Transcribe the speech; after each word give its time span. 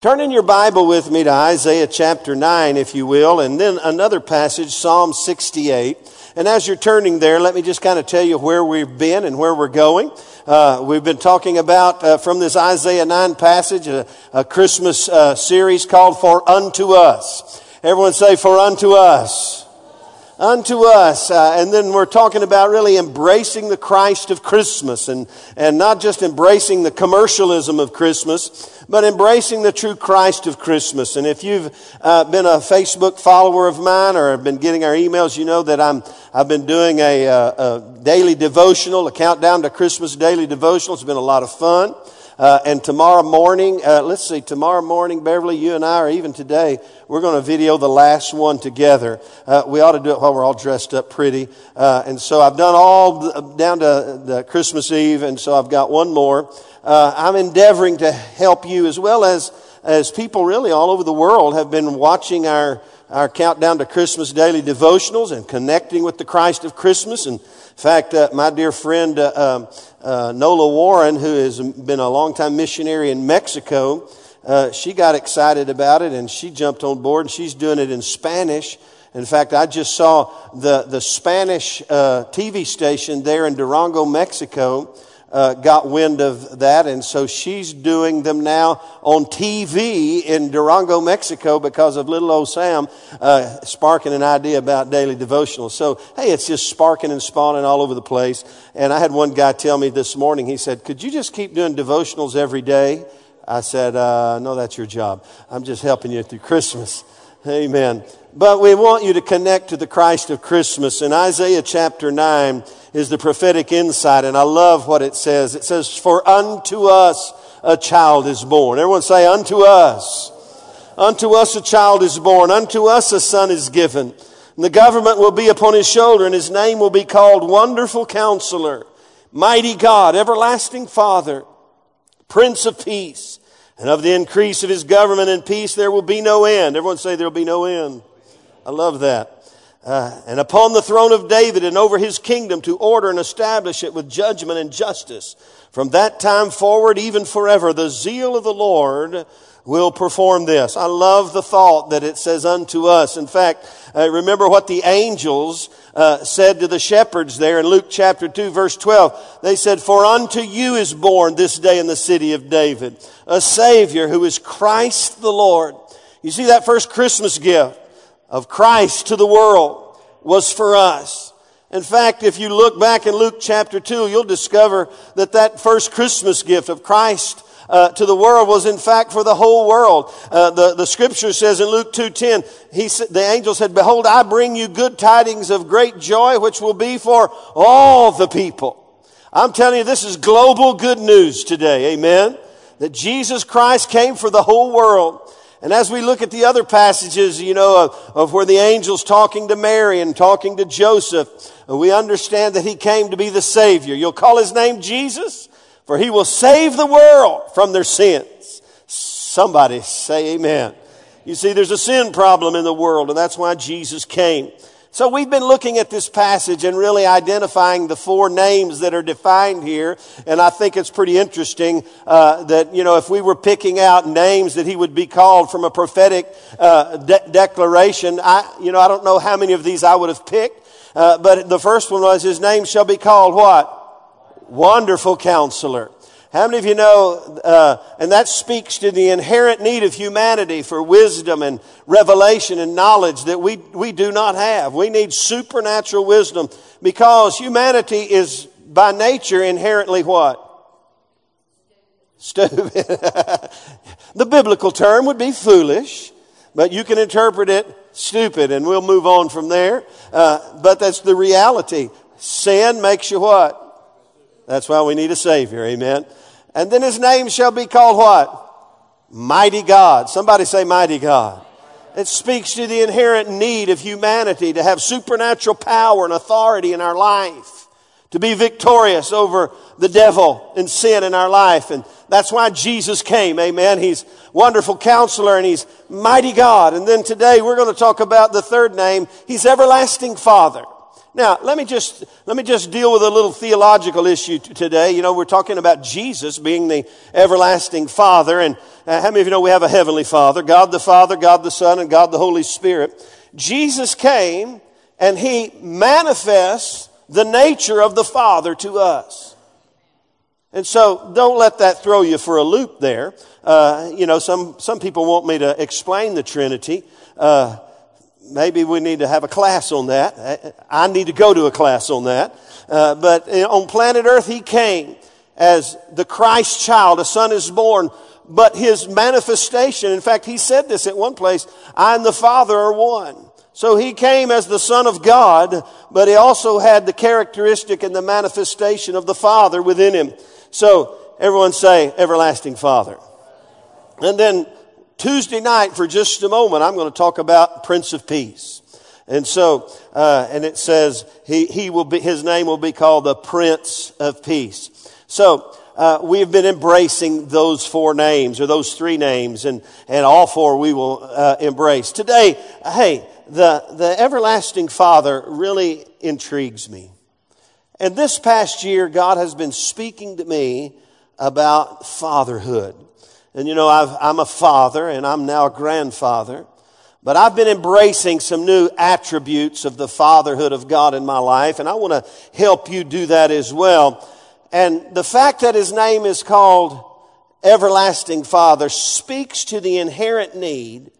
Turn 0.00 0.20
in 0.20 0.30
your 0.30 0.44
Bible 0.44 0.86
with 0.86 1.10
me 1.10 1.24
to 1.24 1.30
Isaiah 1.32 1.88
chapter 1.88 2.36
9, 2.36 2.76
if 2.76 2.94
you 2.94 3.04
will, 3.04 3.40
and 3.40 3.58
then 3.58 3.80
another 3.82 4.20
passage, 4.20 4.72
Psalm 4.72 5.12
68. 5.12 5.98
And 6.36 6.46
as 6.46 6.68
you're 6.68 6.76
turning 6.76 7.18
there, 7.18 7.40
let 7.40 7.52
me 7.52 7.62
just 7.62 7.82
kind 7.82 7.98
of 7.98 8.06
tell 8.06 8.22
you 8.22 8.38
where 8.38 8.62
we've 8.64 8.96
been 8.96 9.24
and 9.24 9.36
where 9.36 9.52
we're 9.52 9.66
going. 9.66 10.12
Uh, 10.46 10.84
we've 10.86 11.02
been 11.02 11.18
talking 11.18 11.58
about 11.58 12.04
uh, 12.04 12.16
from 12.16 12.38
this 12.38 12.54
Isaiah 12.54 13.06
9 13.06 13.34
passage, 13.34 13.88
a, 13.88 14.06
a 14.32 14.44
Christmas 14.44 15.08
uh, 15.08 15.34
series 15.34 15.84
called 15.84 16.20
For 16.20 16.48
Unto 16.48 16.92
Us. 16.92 17.60
Everyone 17.82 18.12
say, 18.12 18.36
For 18.36 18.56
Unto 18.56 18.92
Us 18.92 19.67
unto 20.38 20.84
us. 20.84 21.30
Uh, 21.30 21.56
and 21.58 21.72
then 21.72 21.92
we're 21.92 22.06
talking 22.06 22.42
about 22.42 22.70
really 22.70 22.96
embracing 22.96 23.68
the 23.68 23.76
Christ 23.76 24.30
of 24.30 24.42
Christmas 24.42 25.08
and, 25.08 25.26
and 25.56 25.76
not 25.76 26.00
just 26.00 26.22
embracing 26.22 26.84
the 26.84 26.90
commercialism 26.90 27.80
of 27.80 27.92
Christmas, 27.92 28.84
but 28.88 29.04
embracing 29.04 29.62
the 29.62 29.72
true 29.72 29.96
Christ 29.96 30.46
of 30.46 30.58
Christmas. 30.58 31.16
And 31.16 31.26
if 31.26 31.42
you've 31.42 31.74
uh, 32.00 32.24
been 32.24 32.46
a 32.46 32.58
Facebook 32.58 33.18
follower 33.18 33.66
of 33.66 33.78
mine 33.78 34.16
or 34.16 34.30
have 34.30 34.44
been 34.44 34.58
getting 34.58 34.84
our 34.84 34.94
emails, 34.94 35.36
you 35.36 35.44
know 35.44 35.62
that 35.64 35.80
I'm, 35.80 36.02
I've 36.32 36.48
been 36.48 36.66
doing 36.66 37.00
a, 37.00 37.24
a, 37.24 37.32
uh, 37.32 37.94
a 37.98 38.04
daily 38.04 38.34
devotional, 38.34 39.06
a 39.08 39.12
countdown 39.12 39.62
to 39.62 39.70
Christmas 39.70 40.14
daily 40.14 40.46
devotional. 40.46 40.94
It's 40.94 41.04
been 41.04 41.16
a 41.16 41.20
lot 41.20 41.42
of 41.42 41.50
fun. 41.50 41.94
Uh, 42.38 42.60
and 42.64 42.84
tomorrow 42.84 43.24
morning, 43.24 43.80
uh, 43.84 44.00
let's 44.00 44.28
see, 44.28 44.40
tomorrow 44.40 44.80
morning, 44.80 45.24
Beverly, 45.24 45.56
you 45.56 45.74
and 45.74 45.84
I, 45.84 46.02
or 46.02 46.08
even 46.08 46.32
today, 46.32 46.78
we're 47.08 47.20
going 47.20 47.34
to 47.34 47.44
video 47.44 47.78
the 47.78 47.88
last 47.88 48.32
one 48.32 48.60
together. 48.60 49.20
Uh, 49.44 49.64
we 49.66 49.80
ought 49.80 49.92
to 49.92 49.98
do 49.98 50.12
it 50.12 50.20
while 50.20 50.32
we're 50.32 50.44
all 50.44 50.54
dressed 50.54 50.94
up 50.94 51.10
pretty. 51.10 51.48
Uh, 51.74 52.04
and 52.06 52.20
so 52.20 52.40
I've 52.40 52.56
done 52.56 52.76
all 52.76 53.56
down 53.56 53.80
to 53.80 54.22
the 54.24 54.44
Christmas 54.44 54.92
Eve, 54.92 55.24
and 55.24 55.38
so 55.40 55.52
I've 55.52 55.68
got 55.68 55.90
one 55.90 56.14
more. 56.14 56.48
Uh, 56.84 57.12
I'm 57.16 57.34
endeavoring 57.34 57.96
to 57.98 58.12
help 58.12 58.68
you 58.68 58.86
as 58.86 59.00
well 59.00 59.24
as 59.24 59.50
as 59.82 60.10
people 60.10 60.44
really 60.44 60.70
all 60.70 60.90
over 60.90 61.04
the 61.04 61.12
world 61.12 61.54
have 61.54 61.70
been 61.70 61.94
watching 61.94 62.46
our 62.46 62.80
our 63.10 63.28
countdown 63.28 63.78
to 63.78 63.86
Christmas 63.86 64.32
daily 64.32 64.60
devotionals 64.60 65.32
and 65.32 65.48
connecting 65.48 66.02
with 66.02 66.18
the 66.18 66.24
Christ 66.24 66.64
of 66.64 66.76
Christmas. 66.76 67.26
And 67.26 67.40
in 67.40 67.46
fact, 67.76 68.12
uh, 68.12 68.28
my 68.34 68.50
dear 68.50 68.70
friend 68.70 69.18
uh, 69.18 69.32
um, 69.34 69.68
uh, 70.02 70.32
Nola 70.32 70.68
Warren, 70.68 71.16
who 71.16 71.36
has 71.36 71.58
been 71.58 72.00
a 72.00 72.08
longtime 72.08 72.56
missionary 72.56 73.10
in 73.10 73.26
Mexico, 73.26 74.10
uh, 74.44 74.72
she 74.72 74.92
got 74.92 75.14
excited 75.14 75.70
about 75.70 76.02
it 76.02 76.12
and 76.12 76.30
she 76.30 76.50
jumped 76.50 76.84
on 76.84 77.00
board 77.02 77.26
and 77.26 77.30
she's 77.30 77.54
doing 77.54 77.78
it 77.78 77.90
in 77.90 78.02
Spanish. 78.02 78.78
In 79.14 79.24
fact, 79.24 79.54
I 79.54 79.64
just 79.64 79.96
saw 79.96 80.30
the, 80.54 80.82
the 80.82 81.00
Spanish 81.00 81.82
uh, 81.88 82.24
TV 82.30 82.66
station 82.66 83.22
there 83.22 83.46
in 83.46 83.54
Durango, 83.54 84.04
Mexico 84.04 84.94
uh, 85.30 85.54
got 85.54 85.88
wind 85.88 86.20
of 86.20 86.60
that, 86.60 86.86
and 86.86 87.04
so 87.04 87.26
she's 87.26 87.72
doing 87.72 88.22
them 88.22 88.42
now 88.42 88.80
on 89.02 89.24
TV 89.26 90.22
in 90.22 90.50
Durango, 90.50 91.00
Mexico, 91.00 91.58
because 91.58 91.96
of 91.96 92.08
little 92.08 92.30
old 92.30 92.48
Sam 92.48 92.88
uh, 93.20 93.60
sparking 93.60 94.14
an 94.14 94.22
idea 94.22 94.58
about 94.58 94.90
daily 94.90 95.16
devotionals. 95.16 95.72
So, 95.72 96.00
hey, 96.16 96.30
it's 96.30 96.46
just 96.46 96.70
sparking 96.70 97.10
and 97.10 97.22
spawning 97.22 97.64
all 97.64 97.82
over 97.82 97.94
the 97.94 98.02
place. 98.02 98.44
And 98.74 98.92
I 98.92 98.98
had 98.98 99.12
one 99.12 99.34
guy 99.34 99.52
tell 99.52 99.76
me 99.76 99.90
this 99.90 100.16
morning, 100.16 100.46
he 100.46 100.56
said, 100.56 100.84
Could 100.84 101.02
you 101.02 101.10
just 101.10 101.34
keep 101.34 101.54
doing 101.54 101.76
devotionals 101.76 102.34
every 102.34 102.62
day? 102.62 103.04
I 103.46 103.60
said, 103.60 103.96
uh, 103.96 104.38
No, 104.38 104.54
that's 104.54 104.78
your 104.78 104.86
job. 104.86 105.24
I'm 105.50 105.64
just 105.64 105.82
helping 105.82 106.10
you 106.10 106.22
through 106.22 106.40
Christmas. 106.40 107.04
Amen. 107.46 108.02
But 108.38 108.60
we 108.60 108.76
want 108.76 109.02
you 109.02 109.14
to 109.14 109.20
connect 109.20 109.70
to 109.70 109.76
the 109.76 109.88
Christ 109.88 110.30
of 110.30 110.40
Christmas. 110.40 111.02
And 111.02 111.12
Isaiah 111.12 111.60
chapter 111.60 112.12
9 112.12 112.62
is 112.92 113.08
the 113.08 113.18
prophetic 113.18 113.72
insight, 113.72 114.24
and 114.24 114.36
I 114.36 114.42
love 114.42 114.86
what 114.86 115.02
it 115.02 115.16
says. 115.16 115.56
It 115.56 115.64
says, 115.64 115.96
For 115.96 116.26
unto 116.26 116.84
us 116.84 117.32
a 117.64 117.76
child 117.76 118.28
is 118.28 118.44
born. 118.44 118.78
Everyone 118.78 119.02
say, 119.02 119.26
Unto 119.26 119.64
us. 119.64 120.30
Unto 120.96 121.32
us 121.32 121.56
a 121.56 121.60
child 121.60 122.04
is 122.04 122.20
born. 122.20 122.52
Unto 122.52 122.84
us 122.86 123.10
a 123.10 123.18
son 123.18 123.50
is 123.50 123.70
given. 123.70 124.14
And 124.54 124.64
the 124.64 124.70
government 124.70 125.18
will 125.18 125.32
be 125.32 125.48
upon 125.48 125.74
his 125.74 125.88
shoulder, 125.88 126.24
and 126.24 126.32
his 126.34 126.48
name 126.48 126.78
will 126.78 126.90
be 126.90 127.04
called 127.04 127.50
Wonderful 127.50 128.06
Counselor, 128.06 128.86
Mighty 129.32 129.74
God, 129.74 130.14
Everlasting 130.14 130.86
Father, 130.86 131.42
Prince 132.28 132.66
of 132.66 132.84
Peace. 132.84 133.40
And 133.78 133.88
of 133.88 134.02
the 134.02 134.12
increase 134.12 134.62
of 134.62 134.70
his 134.70 134.84
government 134.84 135.28
and 135.28 135.44
peace 135.44 135.74
there 135.74 135.90
will 135.90 136.02
be 136.02 136.20
no 136.20 136.44
end. 136.44 136.76
Everyone 136.76 136.98
say 136.98 137.16
there 137.16 137.26
will 137.26 137.32
be 137.32 137.44
no 137.44 137.64
end. 137.64 138.02
I 138.68 138.70
love 138.70 139.00
that. 139.00 139.50
Uh, 139.82 140.20
and 140.26 140.38
upon 140.38 140.74
the 140.74 140.82
throne 140.82 141.10
of 141.12 141.26
David 141.26 141.64
and 141.64 141.78
over 141.78 141.96
his 141.96 142.18
kingdom 142.18 142.60
to 142.60 142.76
order 142.76 143.08
and 143.08 143.18
establish 143.18 143.82
it 143.82 143.94
with 143.94 144.10
judgment 144.10 144.58
and 144.58 144.70
justice. 144.70 145.36
From 145.72 145.88
that 145.90 146.20
time 146.20 146.50
forward, 146.50 146.98
even 146.98 147.24
forever, 147.24 147.72
the 147.72 147.88
zeal 147.88 148.36
of 148.36 148.44
the 148.44 148.52
Lord 148.52 149.24
will 149.64 149.90
perform 149.90 150.44
this. 150.44 150.76
I 150.76 150.84
love 150.84 151.32
the 151.32 151.42
thought 151.42 151.88
that 151.90 152.04
it 152.04 152.18
says 152.18 152.44
unto 152.44 152.84
us. 152.84 153.16
In 153.16 153.26
fact, 153.26 153.66
uh, 153.94 154.10
remember 154.10 154.50
what 154.50 154.66
the 154.66 154.82
angels 154.84 155.70
uh, 155.94 156.22
said 156.22 156.60
to 156.60 156.68
the 156.68 156.78
shepherds 156.78 157.38
there 157.38 157.60
in 157.60 157.66
Luke 157.66 157.86
chapter 157.88 158.28
2 158.28 158.50
verse 158.50 158.76
12. 158.76 159.38
They 159.42 159.56
said, 159.56 159.80
For 159.80 160.04
unto 160.04 160.40
you 160.40 160.74
is 160.74 160.92
born 160.92 161.36
this 161.36 161.58
day 161.58 161.78
in 161.78 161.86
the 161.86 161.96
city 161.96 162.34
of 162.34 162.50
David 162.50 163.02
a 163.26 163.40
Savior 163.40 164.08
who 164.08 164.24
is 164.24 164.38
Christ 164.38 165.22
the 165.22 165.32
Lord. 165.32 165.74
You 166.20 166.30
see 166.30 166.46
that 166.46 166.66
first 166.66 166.90
Christmas 166.90 167.38
gift 167.38 167.80
of 168.28 168.48
Christ 168.48 169.08
to 169.08 169.16
the 169.16 169.26
world 169.26 169.96
was 170.22 170.52
for 170.52 170.76
us. 170.76 171.32
In 171.70 171.82
fact, 171.82 172.22
if 172.22 172.38
you 172.38 172.48
look 172.48 172.80
back 172.80 173.06
in 173.06 173.14
Luke 173.14 173.36
chapter 173.40 173.78
2, 173.78 174.08
you'll 174.08 174.24
discover 174.24 174.88
that 175.16 175.32
that 175.32 175.60
first 175.60 175.92
Christmas 175.92 176.42
gift 176.42 176.68
of 176.68 176.82
Christ 176.82 177.44
uh, 177.68 177.90
to 177.90 178.06
the 178.06 178.16
world 178.16 178.48
was 178.48 178.64
in 178.64 178.78
fact 178.78 179.12
for 179.12 179.22
the 179.22 179.34
whole 179.34 179.68
world. 179.68 180.10
Uh, 180.30 180.50
the, 180.50 180.74
the 180.74 180.86
scripture 180.86 181.32
says 181.32 181.60
in 181.60 181.68
Luke 181.68 181.92
2.10, 181.92 182.42
he 182.72 182.88
the 183.12 183.20
angel 183.20 183.54
said, 183.54 183.74
Behold, 183.74 184.06
I 184.06 184.22
bring 184.22 184.56
you 184.56 184.68
good 184.68 184.98
tidings 184.98 185.50
of 185.50 185.68
great 185.68 185.98
joy, 185.98 186.38
which 186.38 186.60
will 186.60 186.74
be 186.74 186.96
for 186.96 187.30
all 187.54 188.12
the 188.12 188.28
people. 188.28 188.84
I'm 189.30 189.52
telling 189.52 189.78
you, 189.78 189.84
this 189.84 190.04
is 190.04 190.16
global 190.16 190.74
good 190.74 190.98
news 190.98 191.44
today. 191.44 191.92
Amen. 191.92 192.38
That 192.78 192.92
Jesus 192.92 193.44
Christ 193.44 193.90
came 193.90 194.14
for 194.14 194.30
the 194.30 194.42
whole 194.42 194.72
world. 194.72 195.30
And 195.60 195.72
as 195.72 195.90
we 195.90 196.02
look 196.02 196.22
at 196.22 196.30
the 196.30 196.44
other 196.44 196.62
passages, 196.62 197.40
you 197.42 197.54
know, 197.54 197.86
of, 197.86 198.16
of, 198.16 198.32
where 198.32 198.44
the 198.44 198.58
angels 198.58 199.02
talking 199.02 199.48
to 199.48 199.56
Mary 199.56 200.00
and 200.00 200.16
talking 200.16 200.56
to 200.58 200.64
Joseph, 200.64 201.28
uh, 201.68 201.76
we 201.76 201.92
understand 201.92 202.54
that 202.54 202.64
he 202.64 202.76
came 202.76 203.10
to 203.10 203.16
be 203.16 203.28
the 203.28 203.42
Savior. 203.42 203.94
You'll 203.94 204.12
call 204.12 204.38
his 204.38 204.52
name 204.52 204.80
Jesus, 204.80 205.48
for 205.84 205.98
he 205.98 206.10
will 206.10 206.24
save 206.24 206.76
the 206.76 206.86
world 206.86 207.54
from 207.54 207.72
their 207.72 207.84
sins. 207.84 208.62
Somebody 208.86 209.80
say 209.80 210.34
amen. 210.34 210.74
You 211.24 211.34
see, 211.34 211.52
there's 211.52 211.72
a 211.72 211.78
sin 211.78 212.12
problem 212.12 212.54
in 212.54 212.64
the 212.64 212.72
world, 212.72 213.08
and 213.08 213.18
that's 213.18 213.36
why 213.36 213.54
Jesus 213.54 214.04
came. 214.04 214.52
So 214.90 215.08
we've 215.08 215.28
been 215.28 215.44
looking 215.44 215.76
at 215.78 215.90
this 215.90 216.08
passage 216.08 216.64
and 216.64 216.76
really 216.76 217.04
identifying 217.04 217.88
the 217.88 217.96
four 217.96 218.30
names 218.30 218.80
that 218.80 218.94
are 218.94 219.02
defined 219.02 219.62
here. 219.62 219.98
And 220.26 220.40
I 220.40 220.50
think 220.50 220.76
it's 220.76 220.90
pretty 220.90 221.18
interesting 221.18 221.84
uh, 222.06 222.44
that, 222.44 222.74
you 222.74 222.84
know, 222.84 222.96
if 222.96 223.10
we 223.10 223.20
were 223.20 223.36
picking 223.36 223.78
out 223.78 224.08
names 224.08 224.54
that 224.54 224.66
he 224.66 224.74
would 224.74 224.94
be 224.94 225.06
called 225.06 225.50
from 225.50 225.64
a 225.64 225.70
prophetic 225.70 226.26
uh, 226.58 226.96
de- 226.96 227.22
declaration, 227.30 228.18
I, 228.20 228.50
you 228.62 228.72
know, 228.72 228.80
I 228.80 228.88
don't 228.88 229.04
know 229.04 229.18
how 229.18 229.36
many 229.36 229.52
of 229.52 229.62
these 229.62 229.84
I 229.84 229.94
would 229.94 230.08
have 230.08 230.24
picked. 230.24 230.66
Uh, 230.96 231.18
but 231.18 231.48
the 231.48 231.58
first 231.58 231.90
one 231.90 232.00
was, 232.00 232.22
his 232.22 232.40
name 232.40 232.64
shall 232.64 232.86
be 232.86 232.96
called 232.96 233.34
what? 233.34 233.74
Wonderful 234.50 235.18
Counselor. 235.18 235.90
How 236.32 236.46
many 236.46 236.58
of 236.58 236.66
you 236.66 236.74
know, 236.74 237.40
uh, 237.42 237.78
and 237.98 238.12
that 238.12 238.28
speaks 238.28 238.78
to 238.78 238.90
the 238.90 239.08
inherent 239.08 239.62
need 239.62 239.82
of 239.82 239.94
humanity 239.94 240.62
for 240.62 240.82
wisdom 240.82 241.42
and 241.42 241.58
revelation 241.86 242.58
and 242.58 242.74
knowledge 242.74 243.24
that 243.24 243.40
we, 243.40 243.56
we 243.56 243.92
do 243.92 244.12
not 244.12 244.34
have. 244.34 244.74
We 244.74 244.90
need 244.90 245.14
supernatural 245.14 246.04
wisdom 246.04 246.50
because 246.82 247.38
humanity 247.38 248.00
is 248.00 248.46
by 248.66 248.92
nature 248.92 249.42
inherently 249.42 250.02
what? 250.02 250.44
Stupid. 252.18 252.72
the 254.14 254.26
biblical 254.28 254.70
term 254.70 255.06
would 255.06 255.18
be 255.18 255.32
foolish, 255.32 256.12
but 256.54 256.72
you 256.72 256.84
can 256.84 256.98
interpret 256.98 257.48
it 257.48 257.66
stupid 257.92 258.50
and 258.52 258.66
we'll 258.66 258.82
move 258.82 259.06
on 259.06 259.30
from 259.30 259.48
there. 259.48 259.82
Uh, 260.12 260.60
but 260.60 260.78
that's 260.78 261.00
the 261.00 261.14
reality. 261.14 261.88
Sin 262.18 262.82
makes 262.82 263.10
you 263.10 263.20
what? 263.20 263.64
That's 264.46 264.68
why 264.68 264.82
we 264.82 264.94
need 264.94 265.10
a 265.10 265.16
Savior. 265.16 265.64
Amen. 265.64 266.04
And 266.58 266.72
then 266.72 266.82
his 266.82 266.98
name 266.98 267.28
shall 267.28 267.52
be 267.52 267.66
called 267.66 267.98
what? 267.98 269.12
Mighty 269.12 269.62
God. 269.62 270.10
Somebody 270.10 270.44
say 270.44 270.64
mighty 270.64 270.98
God. 270.98 271.46
It 271.96 272.08
speaks 272.08 272.54
to 272.54 272.66
the 272.66 272.82
inherent 272.82 273.30
need 273.30 273.68
of 273.68 273.78
humanity 273.78 274.52
to 274.52 274.64
have 274.64 274.82
supernatural 274.82 275.54
power 275.54 276.02
and 276.02 276.12
authority 276.12 276.72
in 276.72 276.80
our 276.80 276.96
life, 276.96 277.68
to 278.10 278.18
be 278.18 278.34
victorious 278.34 279.12
over 279.12 279.52
the 279.78 279.88
devil 279.88 280.52
and 280.56 280.68
sin 280.68 281.04
in 281.04 281.14
our 281.14 281.28
life. 281.28 281.70
And 281.70 281.84
that's 282.08 282.32
why 282.32 282.50
Jesus 282.50 283.02
came. 283.02 283.38
Amen. 283.38 283.78
He's 283.78 284.04
wonderful 284.32 284.76
counselor 284.76 285.36
and 285.36 285.46
he's 285.46 285.64
mighty 285.88 286.32
God. 286.32 286.74
And 286.74 286.88
then 286.88 287.04
today 287.04 287.40
we're 287.40 287.54
going 287.54 287.72
to 287.72 287.78
talk 287.78 288.00
about 288.00 288.32
the 288.32 288.42
third 288.42 288.74
name. 288.74 289.06
He's 289.28 289.46
everlasting 289.46 290.16
Father. 290.16 290.64
Now, 291.18 291.36
let 291.42 291.58
me 291.58 291.64
just, 291.64 292.04
let 292.26 292.36
me 292.36 292.44
just 292.44 292.70
deal 292.70 292.92
with 292.92 293.02
a 293.02 293.10
little 293.10 293.32
theological 293.32 294.06
issue 294.06 294.38
t- 294.38 294.54
today. 294.54 294.92
You 294.92 295.02
know, 295.02 295.14
we're 295.14 295.24
talking 295.24 295.58
about 295.58 295.82
Jesus 295.82 296.38
being 296.38 296.68
the 296.68 296.88
everlasting 297.12 297.88
Father. 297.88 298.38
And 298.38 298.56
uh, 298.86 299.02
how 299.02 299.10
many 299.10 299.22
of 299.22 299.26
you 299.26 299.32
know 299.32 299.40
we 299.40 299.50
have 299.50 299.64
a 299.64 299.68
heavenly 299.68 300.04
Father? 300.04 300.44
God 300.44 300.70
the 300.70 300.78
Father, 300.78 301.16
God 301.16 301.42
the 301.42 301.50
Son, 301.50 301.80
and 301.80 301.90
God 301.90 302.12
the 302.12 302.18
Holy 302.18 302.44
Spirit. 302.44 303.04
Jesus 303.34 303.96
came 303.96 304.60
and 305.00 305.18
He 305.18 305.50
manifests 305.60 306.88
the 307.08 307.24
nature 307.24 307.82
of 307.82 307.96
the 307.96 308.04
Father 308.04 308.54
to 308.54 308.78
us. 308.78 309.34
And 310.52 310.64
so 310.64 311.10
don't 311.16 311.36
let 311.36 311.58
that 311.58 311.82
throw 311.82 312.02
you 312.02 312.18
for 312.18 312.36
a 312.36 312.44
loop 312.44 312.78
there. 312.78 313.12
Uh, 313.42 313.90
you 313.92 314.06
know, 314.06 314.20
some, 314.20 314.54
some 314.60 314.78
people 314.78 315.04
want 315.04 315.26
me 315.26 315.38
to 315.38 315.60
explain 315.60 316.14
the 316.14 316.22
Trinity. 316.22 316.84
Uh, 317.16 317.56
maybe 318.30 318.64
we 318.64 318.80
need 318.80 319.00
to 319.00 319.08
have 319.08 319.24
a 319.24 319.28
class 319.28 319.72
on 319.72 319.86
that. 319.88 320.64
I 320.70 320.86
need 320.88 321.06
to 321.06 321.12
go 321.12 321.34
to 321.34 321.46
a 321.46 321.50
class 321.50 321.90
on 321.90 322.04
that. 322.04 322.38
Uh, 322.68 322.94
but 322.94 323.28
on 323.28 323.66
planet 323.66 324.06
Earth, 324.06 324.26
he 324.26 324.40
came 324.40 324.96
as 325.36 325.76
the 325.92 326.04
Christ 326.04 326.60
child. 326.60 327.00
A 327.00 327.04
son 327.04 327.32
is 327.32 327.50
born. 327.50 327.90
But 328.28 328.56
his 328.56 328.88
manifestation, 328.88 329.90
in 329.92 330.02
fact, 330.02 330.26
he 330.26 330.36
said 330.36 330.68
this 330.68 330.86
at 330.86 330.96
one 330.96 331.14
place, 331.14 331.46
I 331.74 331.94
and 331.94 332.04
the 332.04 332.12
Father 332.12 332.54
are 332.54 332.74
one. 332.74 333.16
So 333.54 333.76
he 333.76 333.92
came 333.94 334.30
as 334.30 334.46
the 334.46 334.58
Son 334.58 334.86
of 334.86 335.02
God, 335.02 335.64
but 335.90 336.06
he 336.06 336.14
also 336.14 336.58
had 336.58 336.86
the 336.86 336.92
characteristic 336.92 337.82
and 337.82 337.92
the 337.96 338.02
manifestation 338.02 338.94
of 338.94 339.06
the 339.06 339.14
Father 339.14 339.60
within 339.60 339.94
him. 339.94 340.12
So 340.50 340.96
everyone 341.18 341.52
say, 341.52 341.92
Everlasting 341.96 342.56
Father. 342.56 342.98
And 344.00 344.16
then 344.16 344.46
Tuesday 344.98 345.38
night, 345.38 345.76
for 345.76 345.86
just 345.86 346.24
a 346.24 346.28
moment, 346.28 346.64
I'm 346.64 346.74
going 346.74 346.90
to 346.90 346.96
talk 346.96 347.18
about 347.18 347.62
Prince 347.62 347.92
of 347.92 348.04
Peace. 348.04 348.62
And 349.06 349.24
so, 349.24 349.72
uh, 349.92 350.26
and 350.28 350.44
it 350.44 350.58
says 350.58 351.04
he, 351.24 351.46
he 351.46 351.70
will 351.70 351.84
be, 351.84 352.00
his 352.00 352.24
name 352.24 352.46
will 352.46 352.58
be 352.58 352.72
called 352.72 353.04
the 353.04 353.14
Prince 353.14 353.92
of 354.00 354.24
Peace. 354.24 354.92
So, 355.06 355.56
uh, 355.76 356.00
we've 356.02 356.32
been 356.32 356.44
embracing 356.44 357.28
those 357.28 357.64
four 357.64 357.94
names 357.94 358.40
or 358.40 358.48
those 358.48 358.74
three 358.74 358.96
names 358.96 359.44
and, 359.44 359.62
and 359.86 360.04
all 360.04 360.26
four 360.26 360.58
we 360.58 360.72
will 360.72 361.04
uh, 361.04 361.36
embrace. 361.38 361.92
Today, 361.92 362.36
hey, 362.64 363.06
the, 363.28 363.64
the 363.70 363.94
everlasting 364.00 364.66
Father 364.66 365.22
really 365.28 365.84
intrigues 366.00 366.68
me. 366.68 366.90
And 367.78 367.94
this 367.94 368.18
past 368.18 368.64
year, 368.64 368.88
God 368.88 369.16
has 369.16 369.36
been 369.36 369.52
speaking 369.52 370.16
to 370.16 370.24
me 370.24 370.74
about 371.20 371.86
fatherhood. 371.86 372.74
And 373.34 373.46
you 373.46 373.54
know, 373.54 373.68
i 373.68 374.10
am 374.10 374.18
a 374.18 374.26
father 374.26 374.88
and 374.88 375.06
I'm 375.06 375.26
now 375.26 375.46
a 375.46 375.50
grandfather. 375.50 376.46
But 377.02 377.16
I've 377.16 377.36
been 377.36 377.48
embracing 377.48 378.20
some 378.20 378.44
new 378.44 378.68
attributes 378.76 379.64
of 379.64 379.76
the 379.76 379.88
fatherhood 379.88 380.52
of 380.52 380.66
God 380.66 380.94
in 380.94 381.06
my 381.06 381.18
life, 381.18 381.60
and 381.60 381.68
I 381.68 381.74
want 381.74 381.92
to 381.92 382.10
help 382.34 382.70
you 382.70 382.82
do 382.82 383.06
that 383.06 383.30
as 383.30 383.52
well. 383.52 384.06
And 384.50 384.94
the 384.94 385.04
fact 385.04 385.42
that 385.42 385.54
his 385.54 385.72
name 385.72 386.04
is 386.04 386.22
called 386.22 386.84
Everlasting 387.44 388.24
Father 388.24 388.68
speaks 388.68 389.44
to 389.46 389.60
the 389.60 389.78
inherent 389.78 390.34
need 390.34 390.90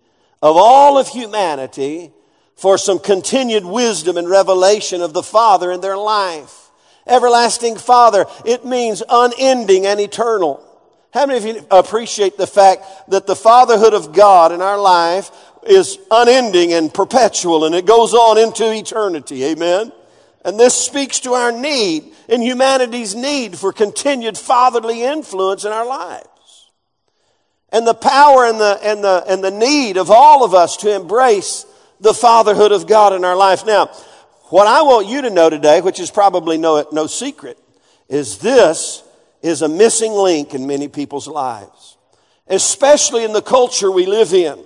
of 0.40 0.56
all 0.56 0.98
of 0.98 1.08
humanity 1.08 2.12
for 2.54 2.78
some 2.78 2.98
continued 2.98 3.64
wisdom 3.64 4.16
and 4.16 4.28
revelation 4.28 5.02
of 5.02 5.12
the 5.12 5.22
Father 5.22 5.72
in 5.72 5.80
their 5.80 5.96
life. 5.96 6.70
Everlasting 7.06 7.76
Father, 7.76 8.26
it 8.44 8.64
means 8.64 9.02
unending 9.08 9.86
and 9.86 9.98
eternal. 9.98 10.64
How 11.12 11.26
many 11.26 11.38
of 11.38 11.44
you 11.44 11.66
appreciate 11.70 12.36
the 12.36 12.46
fact 12.46 12.84
that 13.08 13.26
the 13.26 13.36
fatherhood 13.36 13.94
of 13.94 14.12
God 14.12 14.52
in 14.52 14.60
our 14.60 14.78
life 14.78 15.30
is 15.66 15.98
unending 16.10 16.72
and 16.72 16.92
perpetual 16.92 17.64
and 17.64 17.74
it 17.74 17.86
goes 17.86 18.12
on 18.12 18.38
into 18.38 18.70
eternity? 18.70 19.44
Amen. 19.44 19.92
And 20.44 20.58
this 20.58 20.74
speaks 20.74 21.20
to 21.20 21.32
our 21.32 21.50
need 21.50 22.12
and 22.28 22.42
humanity's 22.42 23.14
need 23.14 23.58
for 23.58 23.72
continued 23.72 24.36
fatherly 24.36 25.02
influence 25.02 25.64
in 25.64 25.72
our 25.72 25.86
lives. 25.86 26.26
And 27.70 27.86
the 27.86 27.94
power 27.94 28.46
and 28.46 28.60
the, 28.60 28.78
and 28.82 29.02
the, 29.02 29.24
and 29.26 29.42
the 29.42 29.50
need 29.50 29.96
of 29.96 30.10
all 30.10 30.44
of 30.44 30.54
us 30.54 30.76
to 30.78 30.94
embrace 30.94 31.66
the 32.00 32.14
fatherhood 32.14 32.72
of 32.72 32.86
God 32.86 33.12
in 33.12 33.24
our 33.24 33.36
life. 33.36 33.66
Now, 33.66 33.86
what 34.44 34.66
I 34.66 34.82
want 34.82 35.06
you 35.06 35.22
to 35.22 35.30
know 35.30 35.50
today, 35.50 35.80
which 35.80 36.00
is 36.00 36.10
probably 36.10 36.56
no, 36.56 36.86
no 36.92 37.06
secret, 37.06 37.58
is 38.08 38.38
this 38.38 39.02
is 39.42 39.62
a 39.62 39.68
missing 39.68 40.12
link 40.12 40.54
in 40.54 40.66
many 40.66 40.88
people's 40.88 41.28
lives, 41.28 41.96
especially 42.48 43.24
in 43.24 43.32
the 43.32 43.42
culture 43.42 43.90
we 43.90 44.06
live 44.06 44.32
in. 44.32 44.58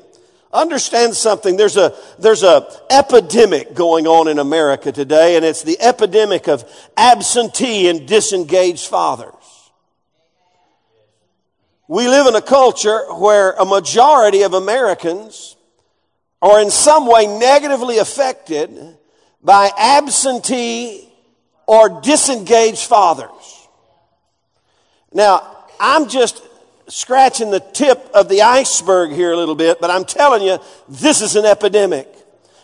Understand 0.52 1.14
something. 1.14 1.56
There's 1.56 1.78
a, 1.78 1.96
there's 2.18 2.42
a 2.42 2.68
epidemic 2.90 3.74
going 3.74 4.06
on 4.06 4.28
in 4.28 4.38
America 4.38 4.92
today, 4.92 5.36
and 5.36 5.44
it's 5.44 5.62
the 5.62 5.80
epidemic 5.80 6.46
of 6.46 6.64
absentee 6.96 7.88
and 7.88 8.06
disengaged 8.06 8.86
fathers. 8.86 9.32
We 11.88 12.06
live 12.06 12.26
in 12.26 12.34
a 12.36 12.42
culture 12.42 13.00
where 13.14 13.52
a 13.52 13.64
majority 13.64 14.42
of 14.42 14.54
Americans 14.54 15.56
are 16.40 16.60
in 16.60 16.70
some 16.70 17.06
way 17.06 17.26
negatively 17.26 17.98
affected 17.98 18.70
by 19.42 19.70
absentee 19.78 21.08
or 21.66 22.00
disengaged 22.02 22.86
fathers. 22.86 23.30
Now, 25.14 25.64
I'm 25.78 26.08
just 26.08 26.42
scratching 26.88 27.50
the 27.50 27.60
tip 27.60 28.10
of 28.14 28.28
the 28.28 28.42
iceberg 28.42 29.12
here 29.12 29.32
a 29.32 29.36
little 29.36 29.54
bit, 29.54 29.80
but 29.80 29.90
I'm 29.90 30.04
telling 30.04 30.42
you, 30.42 30.58
this 30.88 31.20
is 31.20 31.36
an 31.36 31.44
epidemic. 31.44 32.08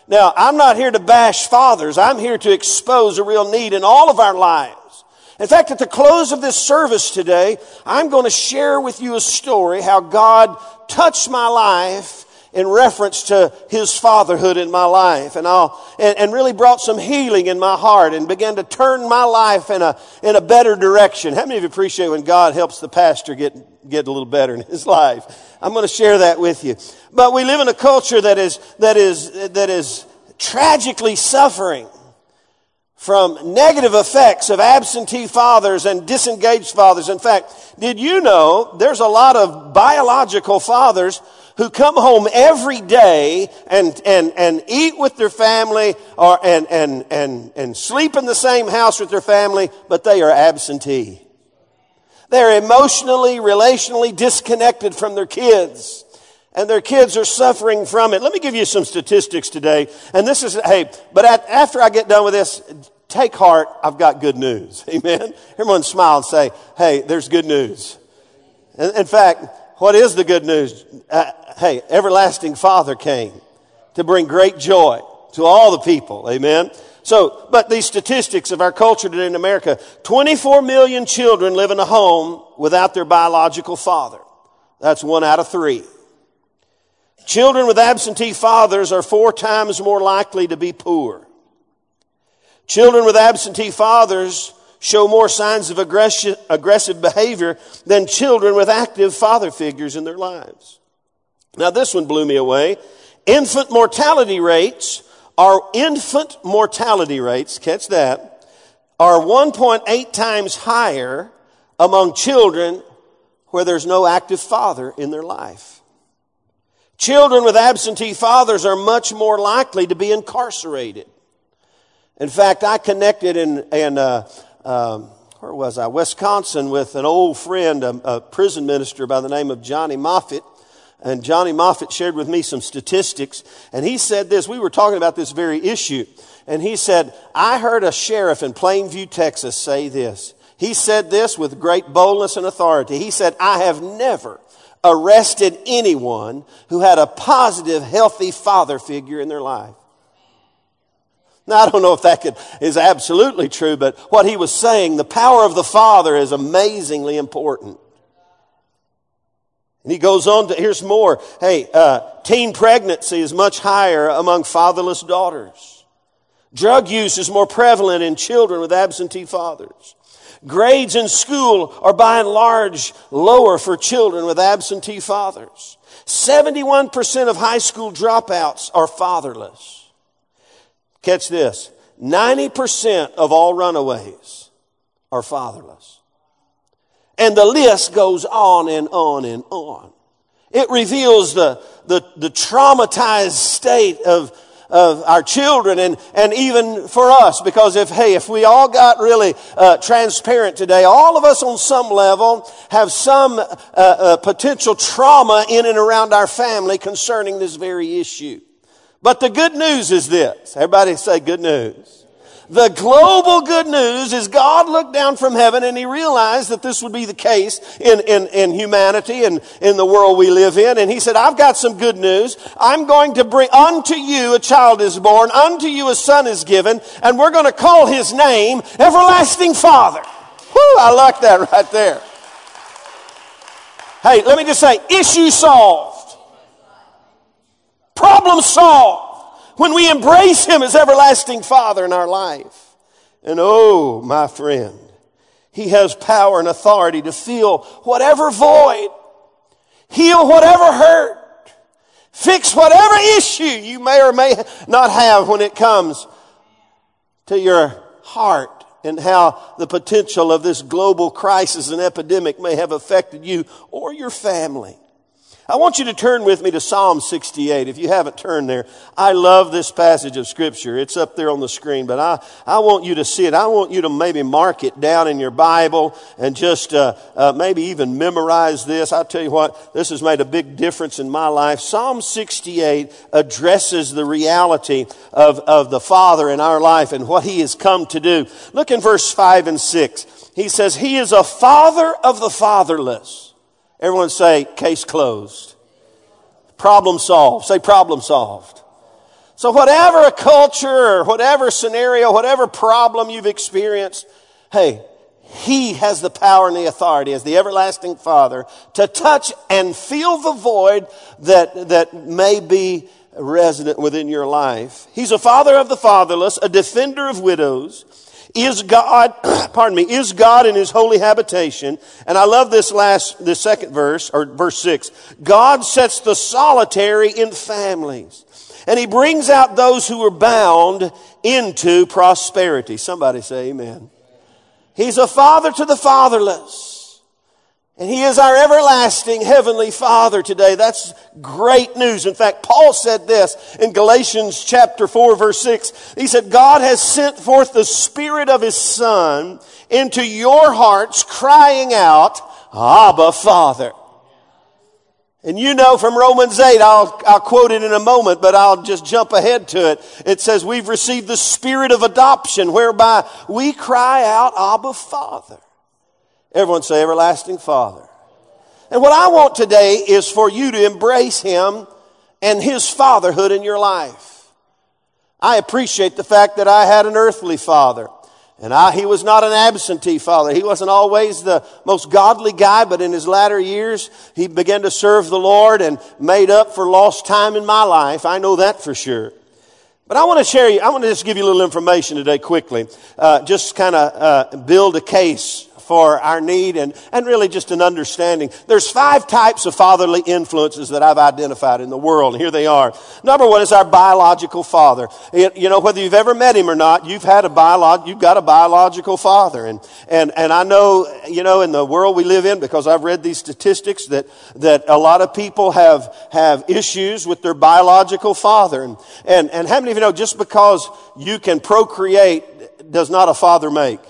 Now, 0.07 0.33
I'm 0.35 0.57
not 0.57 0.75
here 0.75 0.91
to 0.91 0.99
bash 0.99 1.47
fathers. 1.47 1.97
I'm 1.97 2.17
here 2.17 2.37
to 2.37 2.51
expose 2.51 3.17
a 3.17 3.23
real 3.23 3.49
need 3.51 3.73
in 3.73 3.83
all 3.83 4.09
of 4.09 4.19
our 4.19 4.33
lives. 4.33 5.03
In 5.39 5.47
fact, 5.47 5.71
at 5.71 5.79
the 5.79 5.87
close 5.87 6.31
of 6.31 6.41
this 6.41 6.57
service 6.57 7.11
today, 7.11 7.57
I'm 7.85 8.09
going 8.09 8.25
to 8.25 8.29
share 8.29 8.81
with 8.81 9.01
you 9.01 9.15
a 9.15 9.21
story 9.21 9.81
how 9.81 10.01
God 10.01 10.57
touched 10.87 11.29
my 11.29 11.47
life 11.47 12.25
in 12.53 12.67
reference 12.67 13.23
to 13.23 13.53
his 13.69 13.95
fatherhood 13.95 14.57
in 14.57 14.71
my 14.71 14.85
life 14.85 15.35
and 15.35 15.45
and, 15.99 16.17
and, 16.17 16.33
really 16.33 16.53
brought 16.53 16.81
some 16.81 16.97
healing 16.97 17.47
in 17.47 17.59
my 17.59 17.75
heart 17.75 18.13
and 18.13 18.27
began 18.27 18.55
to 18.55 18.63
turn 18.63 19.07
my 19.07 19.23
life 19.23 19.69
in 19.69 19.81
a, 19.81 19.97
in 20.23 20.35
a 20.35 20.41
better 20.41 20.75
direction. 20.75 21.33
How 21.33 21.45
many 21.45 21.57
of 21.57 21.63
you 21.63 21.69
appreciate 21.69 22.07
when 22.07 22.23
God 22.23 22.53
helps 22.53 22.79
the 22.79 22.89
pastor 22.89 23.35
get, 23.35 23.53
get 23.87 24.07
a 24.07 24.11
little 24.11 24.25
better 24.25 24.55
in 24.55 24.61
his 24.61 24.87
life? 24.99 25.57
I'm 25.61 25.73
going 25.73 25.83
to 25.83 25.93
share 25.93 26.19
that 26.19 26.39
with 26.39 26.63
you. 26.63 26.75
But 27.11 27.33
we 27.33 27.43
live 27.43 27.59
in 27.59 27.67
a 27.67 27.73
culture 27.73 28.21
that 28.21 28.37
is, 28.37 28.59
that 28.79 28.97
is, 28.97 29.31
that 29.49 29.69
is 29.69 30.05
tragically 30.37 31.15
suffering 31.15 31.87
from 32.99 33.53
negative 33.53 33.93
effects 33.93 34.49
of 34.49 34.59
absentee 34.59 35.25
fathers 35.25 35.85
and 35.85 36.05
disengaged 36.05 36.75
fathers. 36.75 37.07
In 37.07 37.17
fact, 37.17 37.53
did 37.79 37.97
you 37.97 38.19
know 38.19 38.75
there's 38.77 38.99
a 38.99 39.07
lot 39.07 39.37
of 39.37 39.73
biological 39.73 40.59
fathers 40.59 41.21
who 41.59 41.69
come 41.69 41.95
home 41.95 42.25
every 42.31 42.79
day 42.79 43.49
and, 43.67 44.01
and, 44.05 44.31
and 44.37 44.63
eat 44.69 44.97
with 44.97 45.17
their 45.17 45.29
family 45.29 45.93
or, 46.17 46.39
and, 46.41 46.65
and, 46.67 47.05
and, 47.11 47.51
and 47.53 47.75
sleep 47.75 48.15
in 48.15 48.25
the 48.25 48.33
same 48.33 48.69
house 48.69 48.97
with 48.97 49.09
their 49.09 49.19
family, 49.19 49.69
but 49.89 50.05
they 50.05 50.21
are 50.21 50.31
absentee. 50.31 51.21
They're 52.29 52.63
emotionally, 52.63 53.39
relationally 53.39 54.15
disconnected 54.15 54.95
from 54.95 55.15
their 55.15 55.25
kids. 55.25 56.05
And 56.53 56.69
their 56.69 56.79
kids 56.79 57.17
are 57.17 57.25
suffering 57.25 57.85
from 57.85 58.13
it. 58.13 58.21
Let 58.21 58.31
me 58.31 58.39
give 58.39 58.55
you 58.55 58.63
some 58.63 58.85
statistics 58.85 59.49
today. 59.49 59.89
And 60.13 60.25
this 60.25 60.43
is, 60.43 60.53
hey, 60.63 60.89
but 61.11 61.25
at, 61.25 61.45
after 61.49 61.81
I 61.81 61.89
get 61.89 62.07
done 62.07 62.23
with 62.23 62.33
this, 62.33 62.61
take 63.09 63.35
heart. 63.35 63.67
I've 63.83 63.97
got 63.97 64.21
good 64.21 64.37
news. 64.37 64.85
Amen. 64.89 65.33
Everyone 65.53 65.83
smile 65.83 66.17
and 66.17 66.25
say, 66.25 66.51
hey, 66.77 67.01
there's 67.01 67.27
good 67.27 67.45
news. 67.45 67.97
In, 68.77 68.95
in 68.95 69.05
fact, 69.05 69.45
what 69.79 69.95
is 69.95 70.15
the 70.15 70.23
good 70.23 70.45
news? 70.45 70.85
Uh, 71.09 71.31
hey, 71.57 71.81
everlasting 71.89 72.55
Father 72.55 72.95
came 72.95 73.33
to 73.95 74.03
bring 74.03 74.27
great 74.27 74.57
joy 74.57 75.01
to 75.33 75.45
all 75.45 75.71
the 75.71 75.79
people. 75.79 76.29
Amen. 76.29 76.71
So, 77.03 77.47
but 77.49 77.69
these 77.69 77.85
statistics 77.85 78.51
of 78.51 78.61
our 78.61 78.71
culture 78.71 79.09
today 79.09 79.25
in 79.25 79.35
America 79.35 79.79
24 80.03 80.61
million 80.61 81.05
children 81.05 81.53
live 81.53 81.71
in 81.71 81.79
a 81.79 81.85
home 81.85 82.43
without 82.57 82.93
their 82.93 83.05
biological 83.05 83.75
father. 83.75 84.19
That's 84.79 85.03
one 85.03 85.23
out 85.23 85.39
of 85.39 85.47
three. 85.47 85.83
Children 87.25 87.67
with 87.67 87.77
absentee 87.77 88.33
fathers 88.33 88.91
are 88.91 89.01
four 89.01 89.31
times 89.31 89.81
more 89.81 90.01
likely 90.01 90.47
to 90.47 90.57
be 90.57 90.73
poor. 90.73 91.25
Children 92.67 93.05
with 93.05 93.15
absentee 93.15 93.71
fathers 93.71 94.53
show 94.79 95.07
more 95.07 95.29
signs 95.29 95.69
of 95.69 95.77
aggressive 95.79 97.01
behavior 97.01 97.57
than 97.85 98.07
children 98.07 98.55
with 98.55 98.69
active 98.69 99.13
father 99.13 99.51
figures 99.51 99.95
in 99.95 100.05
their 100.05 100.17
lives. 100.17 100.79
Now, 101.57 101.69
this 101.69 101.93
one 101.93 102.05
blew 102.05 102.25
me 102.25 102.37
away. 102.37 102.77
Infant 103.25 103.71
mortality 103.71 104.39
rates 104.39 105.03
are 105.37 105.61
infant 105.73 106.37
mortality 106.43 107.19
rates, 107.19 107.59
catch 107.59 107.87
that, 107.89 108.45
are 108.99 109.19
1.8 109.19 110.11
times 110.11 110.55
higher 110.55 111.31
among 111.79 112.13
children 112.13 112.83
where 113.47 113.63
there's 113.63 113.85
no 113.85 114.05
active 114.05 114.39
father 114.39 114.93
in 114.97 115.11
their 115.11 115.23
life. 115.23 115.81
Children 116.97 117.45
with 117.45 117.55
absentee 117.55 118.13
fathers 118.13 118.65
are 118.65 118.75
much 118.75 119.13
more 119.13 119.39
likely 119.39 119.87
to 119.87 119.95
be 119.95 120.11
incarcerated. 120.11 121.07
In 122.19 122.27
fact, 122.27 122.65
I 122.65 122.77
connected 122.77 123.37
and, 123.37 123.73
in 123.73 123.97
uh, 123.97 124.27
um, 124.65 125.09
where 125.39 125.53
was 125.53 125.77
I? 125.77 125.87
Wisconsin 125.87 126.69
with 126.69 126.95
an 126.95 127.05
old 127.05 127.37
friend, 127.37 127.83
a, 127.83 127.89
a 128.03 128.21
prison 128.21 128.65
minister 128.65 129.07
by 129.07 129.21
the 129.21 129.29
name 129.29 129.51
of 129.51 129.61
Johnny 129.61 129.95
Moffitt. 129.95 130.43
And 131.01 131.23
Johnny 131.23 131.53
Moffitt 131.53 131.93
shared 131.93 132.15
with 132.15 132.27
me 132.27 132.41
some 132.41 132.59
statistics. 132.59 133.43
And 133.71 133.85
he 133.85 133.97
said 133.97 134.29
this, 134.29 134.49
we 134.49 134.59
were 134.59 134.69
talking 134.69 134.97
about 134.97 135.15
this 135.15 135.31
very 135.31 135.63
issue. 135.65 136.05
And 136.45 136.61
he 136.61 136.75
said, 136.75 137.13
I 137.33 137.59
heard 137.59 137.83
a 137.85 137.91
sheriff 137.91 138.43
in 138.43 138.53
Plainview, 138.53 139.09
Texas 139.09 139.55
say 139.55 139.87
this. 139.87 140.33
He 140.57 140.73
said 140.73 141.09
this 141.09 141.37
with 141.37 141.59
great 141.59 141.87
boldness 141.87 142.35
and 142.35 142.45
authority. 142.45 142.97
He 142.97 143.11
said, 143.11 143.35
I 143.39 143.59
have 143.59 143.81
never 143.81 144.41
arrested 144.83 145.57
anyone 145.65 146.43
who 146.67 146.81
had 146.81 146.97
a 146.97 147.07
positive, 147.07 147.81
healthy 147.81 148.31
father 148.31 148.77
figure 148.77 149.21
in 149.21 149.29
their 149.29 149.41
life. 149.41 149.75
Now, 151.49 151.65
I 151.65 151.69
don't 151.69 151.81
know 151.81 151.93
if 151.93 152.03
that 152.03 152.21
could, 152.21 152.35
is 152.61 152.77
absolutely 152.77 153.49
true, 153.49 153.75
but 153.75 153.97
what 154.11 154.27
he 154.27 154.37
was 154.37 154.53
saying, 154.53 154.97
the 154.97 155.03
power 155.03 155.43
of 155.43 155.55
the 155.55 155.63
Father 155.63 156.15
is 156.15 156.31
amazingly 156.31 157.17
important. 157.17 157.79
And 159.83 159.91
he 159.91 159.97
goes 159.97 160.27
on 160.27 160.49
to, 160.49 160.53
here's 160.53 160.83
more. 160.83 161.19
Hey, 161.39 161.67
uh, 161.73 162.01
teen 162.23 162.53
pregnancy 162.53 163.19
is 163.19 163.33
much 163.33 163.59
higher 163.59 164.09
among 164.09 164.43
fatherless 164.43 165.01
daughters. 165.01 165.85
Drug 166.53 166.87
use 166.87 167.17
is 167.17 167.31
more 167.31 167.47
prevalent 167.47 168.03
in 168.03 168.15
children 168.15 168.61
with 168.61 168.71
absentee 168.71 169.25
fathers. 169.25 169.95
Grades 170.45 170.95
in 170.95 171.09
school 171.09 171.73
are 171.81 171.93
by 171.93 172.19
and 172.19 172.29
large 172.29 172.93
lower 173.09 173.57
for 173.57 173.75
children 173.75 174.27
with 174.27 174.37
absentee 174.37 174.99
fathers. 174.99 175.77
71% 176.05 177.27
of 177.27 177.37
high 177.37 177.57
school 177.57 177.91
dropouts 177.91 178.69
are 178.75 178.87
fatherless. 178.87 179.78
Catch 181.01 181.29
this 181.29 181.71
90% 182.01 183.13
of 183.13 183.31
all 183.31 183.53
runaways 183.53 184.49
are 185.11 185.23
fatherless. 185.23 185.99
And 187.17 187.35
the 187.35 187.45
list 187.45 187.93
goes 187.93 188.25
on 188.25 188.69
and 188.69 188.87
on 188.91 189.25
and 189.25 189.43
on. 189.49 189.91
It 190.51 190.69
reveals 190.69 191.33
the, 191.33 191.61
the, 191.85 192.03
the 192.15 192.29
traumatized 192.29 193.31
state 193.31 193.99
of, 194.01 194.31
of 194.69 195.03
our 195.03 195.21
children 195.21 195.79
and, 195.79 195.97
and 196.15 196.33
even 196.33 196.87
for 196.87 197.11
us 197.11 197.41
because 197.41 197.75
if 197.75 197.89
hey 197.89 198.13
if 198.13 198.29
we 198.29 198.45
all 198.45 198.69
got 198.69 198.99
really 198.99 199.33
uh, 199.57 199.77
transparent 199.77 200.55
today 200.55 200.83
all 200.83 201.17
of 201.17 201.23
us 201.23 201.41
on 201.41 201.57
some 201.57 201.89
level 201.89 202.49
have 202.69 202.91
some 202.91 203.39
uh, 203.39 203.45
uh, 203.75 204.17
potential 204.17 204.75
trauma 204.75 205.45
in 205.49 205.65
and 205.65 205.77
around 205.77 206.13
our 206.13 206.27
family 206.27 206.77
concerning 206.77 207.39
this 207.39 207.55
very 207.55 207.99
issue 207.99 208.39
but 209.01 209.19
the 209.19 209.29
good 209.29 209.53
news 209.53 209.91
is 209.91 210.07
this. 210.07 210.55
Everybody 210.55 210.95
say 210.95 211.19
good 211.19 211.39
news. 211.39 211.99
The 212.49 212.69
global 212.69 213.41
good 213.41 213.67
news 213.67 214.11
is 214.11 214.27
God 214.27 214.67
looked 214.67 214.91
down 214.91 215.17
from 215.17 215.33
heaven 215.33 215.63
and 215.63 215.77
he 215.77 215.85
realized 215.85 216.49
that 216.49 216.63
this 216.63 216.81
would 216.81 216.91
be 216.91 217.05
the 217.05 217.13
case 217.13 217.59
in, 217.79 217.99
in, 217.99 218.25
in 218.27 218.51
humanity 218.51 219.23
and 219.23 219.39
in 219.61 219.77
the 219.77 219.85
world 219.85 220.17
we 220.17 220.31
live 220.31 220.57
in. 220.57 220.79
And 220.79 220.89
he 220.89 220.99
said, 220.99 221.15
I've 221.15 221.37
got 221.37 221.57
some 221.57 221.77
good 221.77 221.95
news. 221.95 222.37
I'm 222.59 222.87
going 222.87 223.13
to 223.15 223.23
bring 223.23 223.49
unto 223.51 223.93
you 223.93 224.33
a 224.33 224.39
child 224.39 224.81
is 224.81 224.97
born, 224.97 225.29
unto 225.29 225.67
you 225.67 225.91
a 225.91 225.95
son 225.95 226.25
is 226.25 226.43
given, 226.43 226.81
and 227.03 227.19
we're 227.19 227.29
going 227.29 227.45
to 227.45 227.51
call 227.51 227.85
his 227.85 228.13
name 228.13 228.63
Everlasting 228.79 229.53
Father. 229.53 230.01
Whew, 230.01 230.75
I 230.79 230.91
like 230.91 231.21
that 231.21 231.51
right 231.51 231.71
there. 231.71 232.01
Hey, 234.01 234.23
let 234.25 234.37
me 234.39 234.43
just 234.45 234.59
say, 234.59 234.79
issue 234.89 235.29
solved. 235.29 235.98
Problem 237.99 238.41
solved 238.41 239.41
when 239.57 239.73
we 239.73 239.91
embrace 239.91 240.45
Him 240.45 240.63
as 240.63 240.73
everlasting 240.73 241.43
Father 241.43 241.83
in 241.83 241.91
our 241.91 242.07
life. 242.07 242.75
And 243.23 243.39
oh, 243.41 244.01
my 244.01 244.27
friend, 244.27 244.79
He 245.51 245.67
has 245.67 245.95
power 245.95 246.39
and 246.39 246.47
authority 246.47 247.01
to 247.01 247.11
fill 247.11 247.57
whatever 247.83 248.31
void, 248.31 248.87
heal 249.89 250.25
whatever 250.29 250.71
hurt, 250.71 251.17
fix 252.13 252.55
whatever 252.55 252.95
issue 253.17 253.43
you 253.43 253.81
may 253.81 254.01
or 254.01 254.13
may 254.13 254.33
not 254.65 254.91
have 254.91 255.27
when 255.27 255.41
it 255.41 255.53
comes 255.53 256.07
to 257.25 257.37
your 257.37 257.83
heart 258.01 258.63
and 258.85 258.97
how 258.97 259.55
the 259.59 259.67
potential 259.67 260.31
of 260.31 260.41
this 260.41 260.61
global 260.61 261.11
crisis 261.11 261.69
and 261.69 261.81
epidemic 261.81 262.39
may 262.39 262.55
have 262.55 262.71
affected 262.71 263.25
you 263.25 263.43
or 263.71 263.93
your 263.93 264.09
family. 264.09 264.77
I 265.49 265.55
want 265.55 265.79
you 265.79 265.85
to 265.85 265.95
turn 265.95 266.25
with 266.25 266.43
me 266.43 266.51
to 266.51 266.59
Psalm 266.59 267.01
68. 267.01 267.67
If 267.67 267.79
you 267.79 267.87
haven't 267.87 268.19
turned 268.19 268.47
there, 268.47 268.67
I 268.95 269.13
love 269.13 269.51
this 269.51 269.71
passage 269.71 270.15
of 270.15 270.27
scripture. 270.27 270.77
It's 270.77 270.95
up 270.95 271.15
there 271.15 271.31
on 271.31 271.39
the 271.39 271.49
screen, 271.49 271.87
but 271.87 271.97
I, 271.97 272.23
I 272.45 272.59
want 272.59 272.85
you 272.85 272.93
to 272.93 273.03
see 273.03 273.25
it. 273.25 273.33
I 273.33 273.47
want 273.47 273.71
you 273.71 273.81
to 273.81 273.89
maybe 273.89 274.21
mark 274.21 274.63
it 274.63 274.79
down 274.79 275.07
in 275.07 275.19
your 275.19 275.31
Bible 275.31 275.97
and 276.19 276.35
just 276.35 276.75
uh, 276.75 276.93
uh, 277.15 277.33
maybe 277.35 277.63
even 277.63 277.97
memorize 277.97 278.63
this. 278.63 278.93
I'll 278.93 279.03
tell 279.03 279.23
you 279.23 279.31
what, 279.31 279.73
this 279.73 279.89
has 279.89 280.03
made 280.03 280.21
a 280.21 280.25
big 280.25 280.55
difference 280.55 280.99
in 280.99 281.09
my 281.09 281.29
life. 281.29 281.61
Psalm 281.61 282.03
68 282.03 282.93
addresses 283.11 283.91
the 283.91 284.05
reality 284.05 284.85
of, 285.11 285.39
of 285.39 285.71
the 285.71 285.79
Father 285.79 286.29
in 286.29 286.39
our 286.39 286.61
life 286.61 286.91
and 286.91 287.07
what 287.07 287.23
He 287.23 287.39
has 287.39 287.55
come 287.55 287.87
to 287.87 287.99
do. 287.99 288.27
Look 288.53 288.69
in 288.69 288.81
verse 288.81 289.11
5 289.11 289.47
and 289.47 289.59
6. 289.59 290.31
He 290.35 290.47
says, 290.47 290.75
He 290.75 290.97
is 290.97 291.11
a 291.11 291.23
father 291.23 291.95
of 292.03 292.19
the 292.19 292.29
fatherless 292.29 293.28
Everyone 293.79 294.09
say, 294.09 294.45
case 294.57 294.83
closed. 294.83 295.55
Problem 296.57 296.99
solved. 296.99 297.45
Say 297.45 297.59
problem 297.59 298.01
solved. 298.01 298.61
So 299.35 299.51
whatever 299.51 300.03
a 300.03 300.11
culture 300.11 301.03
whatever 301.05 301.49
scenario, 301.49 302.11
whatever 302.11 302.45
problem 302.45 303.09
you've 303.09 303.25
experienced, 303.25 304.05
hey, 304.51 304.83
he 305.21 305.73
has 305.73 306.01
the 306.01 306.09
power 306.09 306.47
and 306.47 306.57
the 306.57 306.65
authority 306.65 307.13
as 307.13 307.23
the 307.23 307.37
everlasting 307.37 307.95
Father 307.95 308.45
to 308.73 308.87
touch 308.87 309.31
and 309.49 309.75
fill 309.75 310.17
the 310.17 310.33
void 310.33 310.87
that, 311.19 311.69
that 311.69 311.93
may 311.93 312.39
be 312.39 312.89
resident 313.15 313.79
within 313.79 314.07
your 314.07 314.25
life. 314.25 314.87
He's 314.93 315.11
a 315.11 315.19
father 315.19 315.55
of 315.55 315.69
the 315.69 315.77
fatherless, 315.77 316.39
a 316.41 316.49
defender 316.49 317.07
of 317.07 317.19
widows, 317.19 317.85
is 318.35 318.63
God, 318.63 319.13
pardon 319.53 319.75
me, 319.75 319.83
is 319.83 320.13
God 320.13 320.45
in 320.45 320.55
his 320.55 320.71
holy 320.71 320.99
habitation. 320.99 321.77
And 322.05 322.17
I 322.17 322.25
love 322.25 322.51
this 322.51 322.71
last, 322.71 323.23
this 323.23 323.41
second 323.41 323.73
verse, 323.73 324.09
or 324.09 324.25
verse 324.25 324.57
six. 324.57 324.91
God 325.21 325.63
sets 325.65 325.99
the 326.01 326.15
solitary 326.15 327.11
in 327.11 327.31
families. 327.31 328.25
And 328.67 328.77
he 328.77 328.85
brings 328.85 329.29
out 329.29 329.55
those 329.55 329.87
who 329.87 330.01
are 330.05 330.11
bound 330.11 330.91
into 331.23 331.85
prosperity. 331.87 332.77
Somebody 332.77 333.21
say 333.21 333.49
amen. 333.49 333.89
He's 334.75 334.97
a 334.97 335.07
father 335.07 335.51
to 335.51 335.65
the 335.65 335.75
fatherless. 335.75 336.78
And 337.79 337.89
He 337.89 338.03
is 338.03 338.19
our 338.19 338.35
everlasting 338.35 339.21
Heavenly 339.21 339.71
Father 339.71 340.21
today. 340.21 340.55
That's 340.55 340.93
great 341.21 341.77
news. 341.77 342.05
In 342.05 342.13
fact, 342.13 342.43
Paul 342.43 342.73
said 342.73 343.07
this 343.07 343.55
in 343.55 343.71
Galatians 343.71 344.43
chapter 344.43 344.85
4 344.85 345.15
verse 345.15 345.41
6. 345.41 345.95
He 345.97 346.07
said, 346.07 346.29
God 346.29 346.59
has 346.59 346.81
sent 346.81 347.17
forth 347.17 347.53
the 347.53 347.63
Spirit 347.63 348.27
of 348.27 348.41
His 348.41 348.57
Son 348.57 349.39
into 349.69 350.05
your 350.05 350.51
hearts 350.51 351.03
crying 351.03 351.73
out, 351.73 352.19
Abba 352.53 353.13
Father. 353.13 353.71
And 355.23 355.39
you 355.39 355.53
know 355.53 355.77
from 355.77 355.97
Romans 355.97 356.37
8, 356.37 356.59
I'll, 356.59 357.01
I'll 357.07 357.19
quote 357.21 357.51
it 357.51 357.63
in 357.63 357.71
a 357.71 357.79
moment, 357.79 358.21
but 358.21 358.35
I'll 358.35 358.61
just 358.61 358.85
jump 358.85 359.13
ahead 359.13 359.47
to 359.49 359.71
it. 359.71 360.03
It 360.05 360.19
says, 360.19 360.43
we've 360.43 360.67
received 360.67 361.07
the 361.07 361.17
spirit 361.17 361.71
of 361.71 361.81
adoption 361.81 362.51
whereby 362.51 363.07
we 363.29 363.53
cry 363.53 364.03
out, 364.05 364.33
Abba 364.37 364.73
Father. 364.73 365.39
Everyone 366.33 366.61
say, 366.61 366.81
Everlasting 366.81 367.39
Father. 367.39 367.87
And 368.71 368.81
what 368.81 368.93
I 368.93 369.07
want 369.07 369.35
today 369.35 369.75
is 369.75 370.07
for 370.09 370.29
you 370.29 370.51
to 370.51 370.65
embrace 370.65 371.21
Him 371.21 371.65
and 372.21 372.41
His 372.41 372.69
fatherhood 372.69 373.31
in 373.31 373.43
your 373.43 373.57
life. 373.57 374.27
I 375.19 375.37
appreciate 375.37 375.95
the 375.95 376.03
fact 376.03 376.37
that 376.37 376.47
I 376.47 376.65
had 376.65 376.85
an 376.85 376.95
earthly 376.95 377.37
father. 377.37 377.87
And 378.41 378.53
I, 378.53 378.71
he 378.71 378.85
was 378.85 379.03
not 379.03 379.25
an 379.25 379.33
absentee 379.33 379.97
father. 379.97 380.33
He 380.33 380.43
wasn't 380.43 380.69
always 380.69 381.23
the 381.23 381.43
most 381.65 381.89
godly 381.89 382.31
guy, 382.31 382.63
but 382.63 382.81
in 382.81 382.93
his 382.93 383.05
latter 383.05 383.39
years, 383.39 383.89
he 384.15 384.27
began 384.27 384.61
to 384.61 384.71
serve 384.71 385.09
the 385.09 385.19
Lord 385.19 385.61
and 385.61 385.77
made 385.99 386.29
up 386.29 386.55
for 386.55 386.69
lost 386.69 387.05
time 387.05 387.35
in 387.35 387.45
my 387.45 387.63
life. 387.63 388.05
I 388.05 388.19
know 388.19 388.37
that 388.37 388.63
for 388.63 388.73
sure. 388.73 389.11
But 389.87 389.97
I 389.97 390.05
want 390.05 390.19
to 390.19 390.23
share 390.23 390.47
you, 390.47 390.61
I 390.61 390.69
want 390.69 390.83
to 390.83 390.89
just 390.89 391.03
give 391.03 391.17
you 391.17 391.23
a 391.23 391.25
little 391.25 391.41
information 391.41 391.97
today 391.97 392.19
quickly. 392.19 392.67
Uh, 392.97 393.23
just 393.23 393.55
kind 393.55 393.75
of 393.75 394.33
uh, 394.33 394.37
build 394.37 394.77
a 394.77 394.81
case 394.81 395.48
for 395.69 396.01
our 396.01 396.19
need 396.19 396.57
and, 396.57 396.73
and 396.91 397.05
really 397.05 397.27
just 397.27 397.51
an 397.51 397.61
understanding. 397.61 398.31
There's 398.47 398.67
five 398.67 399.05
types 399.05 399.45
of 399.45 399.53
fatherly 399.53 400.01
influences 400.03 400.69
that 400.69 400.81
I've 400.81 400.97
identified 400.97 401.61
in 401.61 401.69
the 401.69 401.77
world. 401.77 402.17
Here 402.17 402.31
they 402.31 402.47
are. 402.47 402.73
Number 403.03 403.27
one 403.27 403.43
is 403.43 403.51
our 403.51 403.63
biological 403.63 404.41
father. 404.41 404.87
You 405.13 405.47
know, 405.47 405.59
whether 405.59 405.79
you've 405.79 405.93
ever 405.93 406.15
met 406.15 406.35
him 406.35 406.49
or 406.49 406.55
not, 406.55 406.87
you've 406.87 407.03
had 407.03 407.23
a 407.23 407.29
biolog, 407.29 407.85
you've 407.85 407.99
got 407.99 408.17
a 408.17 408.21
biological 408.23 408.97
father. 408.97 409.45
And, 409.45 409.59
and, 409.87 410.11
and 410.17 410.33
I 410.33 410.43
know, 410.43 410.87
you 411.07 411.21
know, 411.21 411.41
in 411.41 411.51
the 411.51 411.63
world 411.63 411.95
we 411.95 412.03
live 412.03 412.25
in, 412.25 412.39
because 412.39 412.65
I've 412.65 412.83
read 412.83 413.03
these 413.03 413.19
statistics 413.19 413.85
that, 413.89 414.07
that 414.37 414.63
a 414.67 414.77
lot 414.79 415.01
of 415.01 415.13
people 415.13 415.51
have, 415.51 415.95
have 416.11 416.45
issues 416.47 417.05
with 417.05 417.21
their 417.21 417.35
biological 417.35 418.15
father. 418.15 418.63
And, 418.63 418.75
and, 419.05 419.29
and 419.29 419.47
how 419.47 419.59
many 419.59 419.69
of 419.69 419.77
you 419.77 419.81
know 419.81 419.91
just 419.91 420.17
because 420.17 420.67
you 420.97 421.19
can 421.19 421.39
procreate 421.39 422.23
does 422.71 422.89
not 422.89 423.07
a 423.07 423.13
father 423.13 423.51
make? 423.51 423.81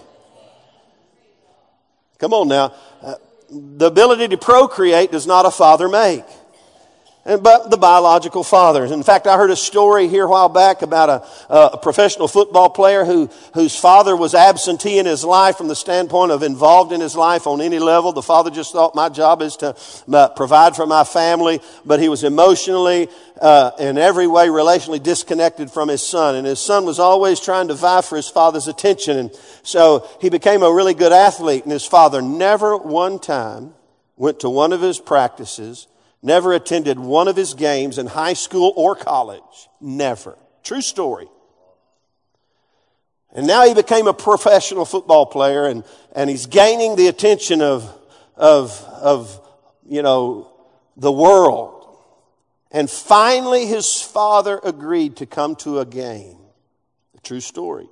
Come 2.20 2.34
on 2.34 2.48
now. 2.48 2.74
Uh, 3.02 3.16
the 3.50 3.88
ability 3.88 4.28
to 4.28 4.38
procreate 4.38 5.12
does 5.12 5.26
not 5.26 5.46
a 5.46 5.52
father 5.52 5.90
make. 5.90 6.24
But 7.38 7.70
the 7.70 7.78
biological 7.78 8.44
fathers. 8.44 8.90
In 8.90 9.04
fact, 9.04 9.28
I 9.28 9.38
heard 9.38 9.52
a 9.52 9.56
story 9.56 10.08
here 10.08 10.26
a 10.26 10.28
while 10.28 10.50
back 10.50 10.82
about 10.82 11.10
a, 11.10 11.54
a, 11.54 11.78
professional 11.78 12.28
football 12.28 12.72
player 12.72 13.06
who, 13.06 13.30
whose 13.54 13.76
father 13.76 14.16
was 14.16 14.34
absentee 14.34 14.98
in 14.98 15.06
his 15.06 15.24
life 15.24 15.56
from 15.58 15.68
the 15.68 15.76
standpoint 15.76 16.32
of 16.32 16.42
involved 16.42 16.92
in 16.92 17.02
his 17.02 17.16
life 17.16 17.46
on 17.46 17.62
any 17.62 17.78
level. 17.78 18.14
The 18.14 18.24
father 18.24 18.50
just 18.50 18.72
thought 18.72 18.96
my 18.96 19.10
job 19.10 19.44
is 19.44 19.58
to 19.58 19.76
uh, 20.12 20.30
provide 20.30 20.76
for 20.76 20.88
my 20.88 21.04
family, 21.04 21.62
but 21.86 22.00
he 22.00 22.10
was 22.10 22.24
emotionally, 22.24 23.10
uh, 23.40 23.72
in 23.78 24.00
every 24.00 24.26
way, 24.26 24.48
relationally 24.48 25.02
disconnected 25.02 25.70
from 25.70 25.88
his 25.88 26.02
son. 26.02 26.34
And 26.34 26.48
his 26.48 26.60
son 26.60 26.84
was 26.84 26.98
always 26.98 27.40
trying 27.40 27.68
to 27.68 27.76
vie 27.76 28.02
for 28.02 28.16
his 28.16 28.28
father's 28.28 28.68
attention. 28.68 29.18
And 29.20 29.32
so 29.62 30.10
he 30.20 30.32
became 30.32 30.64
a 30.64 30.74
really 30.74 30.96
good 30.96 31.14
athlete, 31.14 31.62
and 31.62 31.72
his 31.72 31.86
father 31.86 32.24
never 32.24 32.76
one 32.76 33.20
time 33.20 33.76
went 34.16 34.40
to 34.40 34.50
one 34.50 34.74
of 34.74 34.82
his 34.82 35.00
practices 35.00 35.86
Never 36.22 36.54
attended 36.54 37.00
one 37.00 37.28
of 37.28 37.36
his 37.36 37.54
games 37.54 37.98
in 37.98 38.08
high 38.08 38.34
school 38.34 38.74
or 38.76 38.96
college. 38.96 39.70
Never. 39.80 40.38
True 40.64 40.82
story. 40.82 41.28
And 43.32 43.48
now 43.48 43.66
he 43.66 43.74
became 43.74 44.08
a 44.08 44.14
professional 44.14 44.86
football 44.86 45.26
player 45.26 45.66
and, 45.66 45.84
and 46.14 46.30
he's 46.30 46.48
gaining 46.48 46.96
the 46.96 47.08
attention 47.08 47.62
of, 47.62 47.96
of, 48.36 48.72
of, 49.00 49.40
you 49.88 50.02
know, 50.02 50.52
the 50.98 51.12
world. 51.12 51.96
And 52.72 52.90
finally 52.90 53.66
his 53.66 54.02
father 54.02 54.60
agreed 54.64 55.18
to 55.18 55.26
come 55.26 55.56
to 55.58 55.80
a 55.80 55.86
game. 55.86 56.38
A 57.16 57.22
true 57.22 57.40
story. 57.40 57.88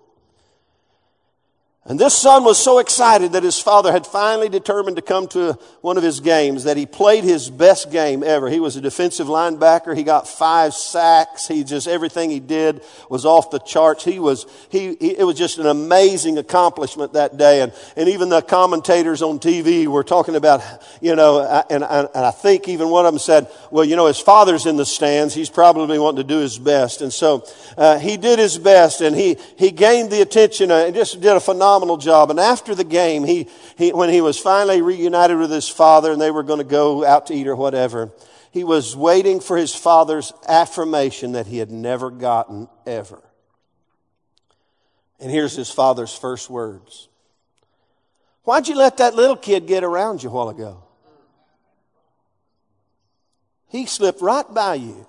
And 1.89 1.97
this 1.97 2.17
son 2.17 2.43
was 2.43 2.61
so 2.61 2.79
excited 2.79 3.31
that 3.31 3.43
his 3.43 3.59
father 3.59 3.93
had 3.93 4.05
finally 4.05 4.49
determined 4.49 4.97
to 4.97 5.01
come 5.01 5.25
to 5.29 5.57
one 5.79 5.95
of 5.95 6.03
his 6.03 6.19
games 6.19 6.65
that 6.65 6.75
he 6.75 6.85
played 6.85 7.23
his 7.23 7.49
best 7.49 7.91
game 7.91 8.23
ever. 8.23 8.49
He 8.49 8.59
was 8.59 8.75
a 8.75 8.81
defensive 8.81 9.27
linebacker. 9.27 9.95
He 9.95 10.03
got 10.03 10.27
five 10.27 10.73
sacks. 10.73 11.47
He 11.47 11.63
just, 11.63 11.87
everything 11.87 12.29
he 12.29 12.41
did 12.41 12.83
was 13.09 13.25
off 13.25 13.51
the 13.51 13.59
charts. 13.59 14.03
He 14.03 14.19
was, 14.19 14.45
he, 14.69 14.97
he 14.99 15.17
it 15.17 15.23
was 15.23 15.37
just 15.37 15.59
an 15.59 15.65
amazing 15.65 16.37
accomplishment 16.37 17.13
that 17.13 17.37
day. 17.37 17.61
And, 17.61 17.71
and 17.95 18.09
even 18.09 18.27
the 18.27 18.41
commentators 18.41 19.21
on 19.21 19.39
TV 19.39 19.87
were 19.87 20.03
talking 20.03 20.35
about, 20.35 20.61
you 20.99 21.15
know, 21.15 21.63
and, 21.69 21.85
and 21.85 22.09
I 22.13 22.31
think 22.31 22.67
even 22.67 22.89
one 22.89 23.05
of 23.05 23.13
them 23.13 23.19
said, 23.19 23.47
well, 23.71 23.85
you 23.85 23.95
know, 23.95 24.07
his 24.07 24.19
father's 24.19 24.65
in 24.65 24.75
the 24.75 24.85
stands. 24.85 25.33
He's 25.33 25.49
probably 25.49 25.97
wanting 25.99 26.17
to 26.17 26.27
do 26.27 26.39
his 26.39 26.59
best. 26.59 27.01
And 27.01 27.13
so, 27.13 27.45
uh, 27.77 27.97
he 27.97 28.17
did 28.17 28.39
his 28.39 28.57
best 28.57 28.99
and 28.99 29.15
he, 29.15 29.37
he 29.55 29.71
gained 29.71 30.11
the 30.11 30.21
attention 30.21 30.69
and 30.69 30.93
just 30.93 31.21
did 31.21 31.31
a 31.31 31.39
phenomenal 31.39 31.76
phenomenal 31.77 31.97
job. 31.97 32.31
And 32.31 32.39
after 32.39 32.73
the 32.73 32.83
game, 32.83 33.23
he, 33.23 33.47
he, 33.77 33.93
when 33.93 34.09
he 34.09 34.21
was 34.21 34.39
finally 34.39 34.81
reunited 34.81 35.37
with 35.37 35.51
his 35.51 35.69
father 35.69 36.11
and 36.11 36.19
they 36.19 36.31
were 36.31 36.43
going 36.43 36.59
to 36.59 36.65
go 36.65 37.05
out 37.05 37.27
to 37.27 37.33
eat 37.33 37.47
or 37.47 37.55
whatever, 37.55 38.11
he 38.51 38.63
was 38.63 38.95
waiting 38.95 39.39
for 39.39 39.57
his 39.57 39.75
father's 39.75 40.33
affirmation 40.47 41.33
that 41.33 41.45
he 41.45 41.59
had 41.59 41.69
never 41.69 42.09
gotten 42.09 42.67
ever. 42.85 43.21
And 45.19 45.29
here's 45.29 45.55
his 45.55 45.69
father's 45.69 46.15
first 46.15 46.49
words. 46.49 47.09
Why'd 48.43 48.67
you 48.67 48.75
let 48.75 48.97
that 48.97 49.13
little 49.13 49.35
kid 49.35 49.67
get 49.67 49.83
around 49.83 50.23
you 50.23 50.29
a 50.29 50.33
while 50.33 50.49
ago? 50.49 50.83
He 53.67 53.85
slipped 53.85 54.21
right 54.21 54.51
by 54.51 54.75
you. 54.75 55.05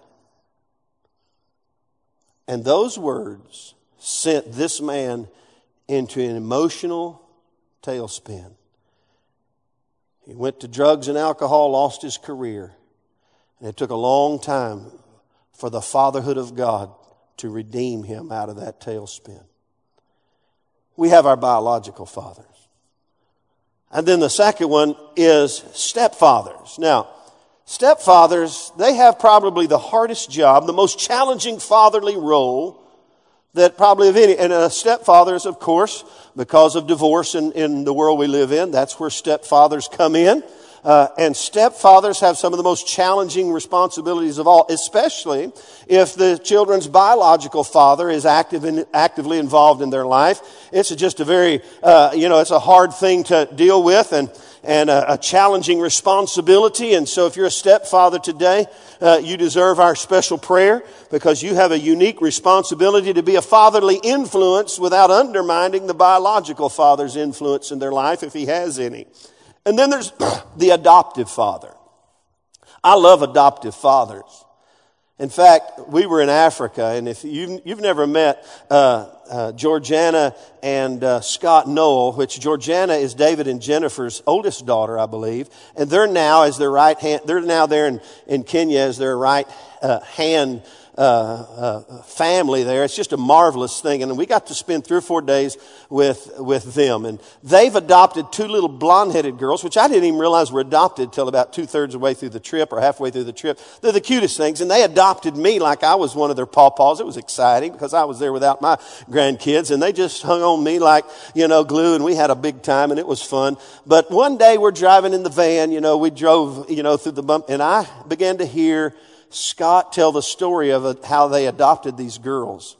And 2.46 2.64
those 2.64 2.98
words 2.98 3.75
sent 3.98 4.52
this 4.52 4.80
man 4.80 5.28
into 5.88 6.21
an 6.21 6.37
emotional 6.37 7.23
tailspin. 7.83 8.52
He 10.26 10.35
went 10.35 10.61
to 10.61 10.68
drugs 10.68 11.09
and 11.09 11.16
alcohol, 11.16 11.71
lost 11.71 12.02
his 12.02 12.18
career. 12.18 12.75
And 13.59 13.68
it 13.68 13.76
took 13.76 13.90
a 13.90 13.97
long 13.97 14.38
time 14.38 14.92
for 15.54 15.71
the 15.71 15.80
fatherhood 15.80 16.37
of 16.37 16.54
God 16.54 16.90
to 17.38 17.49
redeem 17.49 18.04
him 18.04 18.30
out 18.30 18.50
of 18.50 18.57
that 18.57 18.80
tailspin. 18.80 19.43
We 20.97 21.08
have 21.08 21.26
our 21.26 21.36
biological 21.36 22.06
fathers. 22.06 22.45
And 23.91 24.06
then 24.06 24.21
the 24.21 24.28
second 24.28 24.69
one 24.69 24.97
is 25.17 25.60
stepfathers. 25.73 26.78
Now, 26.78 27.08
stepfathers, 27.67 28.76
they 28.76 28.95
have 28.95 29.19
probably 29.19 29.67
the 29.67 29.78
hardest 29.78 30.30
job, 30.30 30.67
the 30.67 30.73
most 30.73 30.99
challenging 30.99 31.58
fatherly 31.58 32.17
role 32.17 32.84
that 33.58 33.76
probably 33.76 34.08
of 34.08 34.16
any. 34.16 34.36
And 34.36 34.52
uh, 34.52 34.68
stepfathers, 34.68 35.47
of 35.47 35.58
course, 35.60 36.04
because 36.36 36.76
of 36.76 36.86
divorce 36.86 37.34
in, 37.34 37.52
in 37.52 37.84
the 37.84 37.92
world 37.92 38.18
we 38.18 38.26
live 38.26 38.52
in, 38.52 38.71
that's 38.71 38.99
where 38.99 39.10
stepfathers 39.10 39.90
come 39.90 40.16
in. 40.16 40.42
Uh, 40.84 41.08
and 41.18 41.34
stepfathers 41.34 42.21
have 42.21 42.38
some 42.38 42.52
of 42.52 42.56
the 42.56 42.62
most 42.62 42.86
challenging 42.86 43.52
responsibilities 43.52 44.38
of 44.38 44.47
all, 44.47 44.64
especially 44.71 45.52
if 45.88 46.14
the 46.14 46.38
children's 46.38 46.86
biological 46.86 47.64
father 47.64 48.08
is 48.08 48.25
active 48.25 48.64
in, 48.64 48.86
actively 48.94 49.38
involved 49.38 49.82
in 49.82 49.90
their 49.90 50.06
life. 50.06 50.40
It's 50.73 50.94
just 50.94 51.21
a 51.21 51.25
very, 51.25 51.60
uh, 51.82 52.12
you 52.14 52.28
know, 52.28 52.38
it's 52.38 52.52
a 52.52 52.60
hard 52.60 52.94
thing 52.94 53.25
to 53.25 53.49
deal 53.54 53.82
with 53.82 54.12
and, 54.12 54.30
and 54.62 54.90
a, 54.90 55.14
a 55.14 55.18
challenging 55.18 55.80
responsibility. 55.80 56.94
And 56.94 57.08
so 57.08 57.26
if 57.26 57.36
you're 57.36 57.47
a 57.47 57.50
stepfather 57.50 58.18
today, 58.18 58.66
uh, 59.00 59.21
you 59.23 59.36
deserve 59.36 59.80
our 59.80 59.94
special 59.94 60.38
prayer 60.38 60.82
because 61.10 61.42
you 61.42 61.54
have 61.54 61.73
a 61.73 61.78
unique 61.78 62.21
responsibility 62.21 63.12
to 63.12 63.23
be 63.23 63.36
a 63.36 63.42
fatherly 63.42 64.00
influence 64.02 64.78
without 64.78 65.10
undermining 65.10 65.86
the 65.86 65.94
biological 65.94 66.68
father's 66.68 67.16
influence 67.16 67.71
in 67.71 67.78
their 67.78 67.92
life 67.92 68.23
if 68.23 68.32
he 68.32 68.47
has 68.47 68.78
any. 68.78 69.06
And 69.64 69.78
then 69.78 69.90
there's 69.90 70.12
the 70.56 70.71
adoptive 70.71 71.30
father. 71.30 71.75
I 72.82 72.94
love 72.94 73.23
adoptive 73.23 73.75
fathers. 73.75 74.44
In 75.19 75.31
fact, 75.31 75.89
we 75.89 76.07
were 76.07 76.23
in 76.23 76.28
Africa, 76.28 76.87
and 76.95 77.09
if 77.09 77.25
you've, 77.25 77.61
you've 77.65 77.81
never 77.81 78.07
met 78.07 78.47
uh, 78.71 79.09
uh, 79.28 79.52
Georgiana 79.52 80.33
and 80.63 81.02
uh, 81.02 81.21
Scott 81.21 81.69
Noel, 81.69 82.13
which 82.13 82.39
Georgiana 82.39 82.95
is 82.95 83.15
David 83.15 83.49
and 83.49 83.61
Jennifer's 83.61 84.23
oldest 84.28 84.65
daughter, 84.65 84.97
I 84.97 85.07
believe, 85.07 85.50
and 85.76 85.91
they're 85.91 86.07
now 86.07 86.43
as 86.43 86.57
their 86.57 86.71
right 86.71 86.97
hand, 86.97 87.23
they're 87.25 87.41
now 87.41 87.67
there 87.67 87.89
in, 87.89 88.00
in 88.28 88.45
Kenya 88.45 88.78
as 88.78 88.97
their 88.97 89.19
right 89.19 89.49
uh, 89.83 89.99
hand 90.00 90.63
uh, 90.99 91.00
uh, 91.00 92.02
family 92.02 92.65
there. 92.65 92.82
It's 92.82 92.97
just 92.97 93.13
a 93.13 93.17
marvelous 93.17 93.80
thing. 93.80 94.02
And 94.02 94.19
we 94.19 94.26
got 94.26 94.49
to 94.49 94.54
spend 94.54 94.84
three 94.84 94.97
or 94.97 95.00
four 95.00 95.23
days 95.23 95.56
with, 95.89 96.28
with 96.39 96.75
them. 96.75 97.04
And 97.04 97.21
they've 97.45 97.75
adopted 97.75 98.32
two 98.32 98.49
little 98.49 98.69
blonde 98.69 99.13
headed 99.13 99.39
girls, 99.39 99.63
which 99.63 99.76
I 99.76 99.87
didn't 99.87 100.02
even 100.02 100.19
realize 100.19 100.50
were 100.50 100.61
adopted 100.61 101.13
till 101.13 101.28
about 101.28 101.52
two 101.52 101.67
thirds 101.67 101.95
of 101.95 102.00
the 102.00 102.04
way 102.04 102.15
through 102.15 102.30
the 102.30 102.41
trip 102.41 102.73
or 102.73 102.80
halfway 102.80 103.13
through 103.13 103.25
the 103.25 103.32
trip. 103.32 103.61
They're 103.80 103.93
the 103.93 104.00
cutest 104.00 104.37
things. 104.37 104.61
And 104.61 104.69
they 104.69 104.82
adopted 104.82 105.37
me 105.37 105.61
like 105.61 105.84
I 105.84 105.95
was 105.95 106.17
one 106.17 106.30
of 106.30 106.37
their 106.37 106.47
pawpaws. 106.47 106.99
It 106.99 107.06
was 107.06 107.17
exciting 107.17 107.71
because 107.71 107.95
I 107.95 108.02
was 108.02 108.19
there 108.19 108.32
without 108.32 108.61
my 108.61 108.75
grandkids 109.08 109.71
and 109.71 109.80
they 109.80 109.93
just 109.93 110.23
hung 110.23 110.43
on 110.43 110.65
me 110.65 110.80
like, 110.80 111.04
you 111.32 111.47
know, 111.47 111.63
glue. 111.63 111.95
And 111.95 112.02
we 112.02 112.17
had 112.17 112.30
a 112.30 112.34
big 112.34 112.63
time 112.63 112.91
and 112.91 112.99
it 112.99 113.06
was 113.06 113.23
fun. 113.23 113.56
But 113.87 114.11
one 114.11 114.37
day 114.37 114.58
we're 114.58 114.73
driving 114.73 115.15
in 115.15 115.23
the 115.23 115.30
van, 115.30 115.71
you 115.71 115.80
know, 115.80 115.97
we 115.97 116.11
drove, 116.11 116.69
you 116.69 116.82
know, 116.82 116.97
through 116.97 117.13
the 117.13 117.23
bump 117.23 117.45
and 117.49 117.63
I 117.63 117.87
began 118.08 118.39
to 118.39 118.45
hear 118.45 118.97
Scott 119.30 119.93
tell 119.93 120.12
the 120.12 120.23
story 120.23 120.71
of 120.71 121.04
how 121.04 121.28
they 121.28 121.47
adopted 121.47 121.97
these 121.97 122.19
girls. 122.19 122.76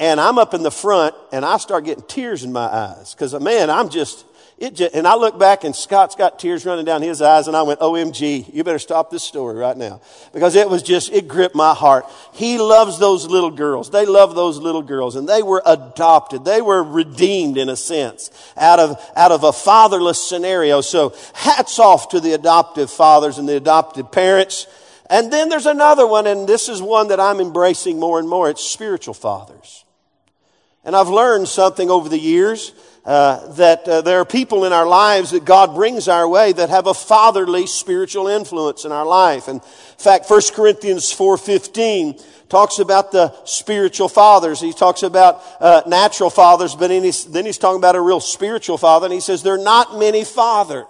And 0.00 0.20
I'm 0.20 0.38
up 0.38 0.54
in 0.54 0.62
the 0.62 0.70
front 0.70 1.14
and 1.32 1.44
I 1.44 1.56
start 1.56 1.84
getting 1.84 2.04
tears 2.04 2.44
in 2.44 2.52
my 2.52 2.66
eyes 2.66 3.14
because 3.14 3.34
uh, 3.34 3.40
man, 3.40 3.68
I'm 3.68 3.88
just, 3.88 4.24
it 4.56 4.76
just, 4.76 4.94
and 4.94 5.08
I 5.08 5.16
look 5.16 5.40
back 5.40 5.64
and 5.64 5.74
Scott's 5.74 6.14
got 6.14 6.38
tears 6.38 6.64
running 6.64 6.84
down 6.84 7.02
his 7.02 7.20
eyes 7.20 7.48
and 7.48 7.56
I 7.56 7.62
went, 7.62 7.80
OMG, 7.80 8.54
you 8.54 8.62
better 8.62 8.78
stop 8.78 9.10
this 9.10 9.24
story 9.24 9.56
right 9.56 9.76
now. 9.76 10.00
Because 10.32 10.54
it 10.54 10.70
was 10.70 10.84
just, 10.84 11.12
it 11.12 11.26
gripped 11.26 11.56
my 11.56 11.74
heart. 11.74 12.06
He 12.32 12.58
loves 12.58 13.00
those 13.00 13.26
little 13.26 13.50
girls. 13.50 13.90
They 13.90 14.06
love 14.06 14.36
those 14.36 14.58
little 14.58 14.82
girls 14.82 15.16
and 15.16 15.28
they 15.28 15.42
were 15.42 15.62
adopted. 15.66 16.44
They 16.44 16.62
were 16.62 16.84
redeemed 16.84 17.58
in 17.58 17.68
a 17.68 17.76
sense 17.76 18.30
out 18.56 18.78
of, 18.78 19.04
out 19.16 19.32
of 19.32 19.42
a 19.42 19.52
fatherless 19.52 20.24
scenario. 20.24 20.80
So 20.80 21.12
hats 21.34 21.80
off 21.80 22.10
to 22.10 22.20
the 22.20 22.34
adoptive 22.34 22.88
fathers 22.88 23.38
and 23.38 23.48
the 23.48 23.56
adoptive 23.56 24.12
parents. 24.12 24.68
And 25.10 25.32
then 25.32 25.48
there's 25.48 25.66
another 25.66 26.06
one, 26.06 26.26
and 26.26 26.46
this 26.46 26.68
is 26.68 26.82
one 26.82 27.08
that 27.08 27.20
I'm 27.20 27.40
embracing 27.40 27.98
more 27.98 28.18
and 28.18 28.28
more. 28.28 28.50
It's 28.50 28.62
spiritual 28.62 29.14
fathers. 29.14 29.84
And 30.84 30.94
I've 30.94 31.08
learned 31.08 31.48
something 31.48 31.90
over 31.90 32.08
the 32.08 32.18
years 32.18 32.72
uh, 33.04 33.52
that 33.54 33.88
uh, 33.88 34.02
there 34.02 34.20
are 34.20 34.24
people 34.24 34.64
in 34.64 34.72
our 34.72 34.86
lives 34.86 35.30
that 35.30 35.44
God 35.44 35.74
brings 35.74 36.08
our 36.08 36.28
way 36.28 36.52
that 36.52 36.68
have 36.68 36.86
a 36.86 36.94
fatherly 36.94 37.66
spiritual 37.66 38.28
influence 38.28 38.84
in 38.84 38.92
our 38.92 39.06
life. 39.06 39.48
And 39.48 39.62
in 39.62 39.98
fact, 39.98 40.28
1 40.28 40.40
Corinthians 40.54 41.12
4.15 41.14 42.22
talks 42.50 42.78
about 42.78 43.12
the 43.12 43.34
spiritual 43.44 44.08
fathers. 44.08 44.60
He 44.60 44.72
talks 44.72 45.02
about 45.02 45.42
uh, 45.58 45.82
natural 45.86 46.28
fathers, 46.28 46.74
but 46.74 46.90
he's, 46.90 47.24
then 47.24 47.46
he's 47.46 47.58
talking 47.58 47.78
about 47.78 47.96
a 47.96 48.00
real 48.00 48.20
spiritual 48.20 48.76
father. 48.76 49.06
And 49.06 49.14
he 49.14 49.20
says, 49.20 49.42
there 49.42 49.54
are 49.54 49.58
not 49.58 49.98
many 49.98 50.24
fathers. 50.24 50.84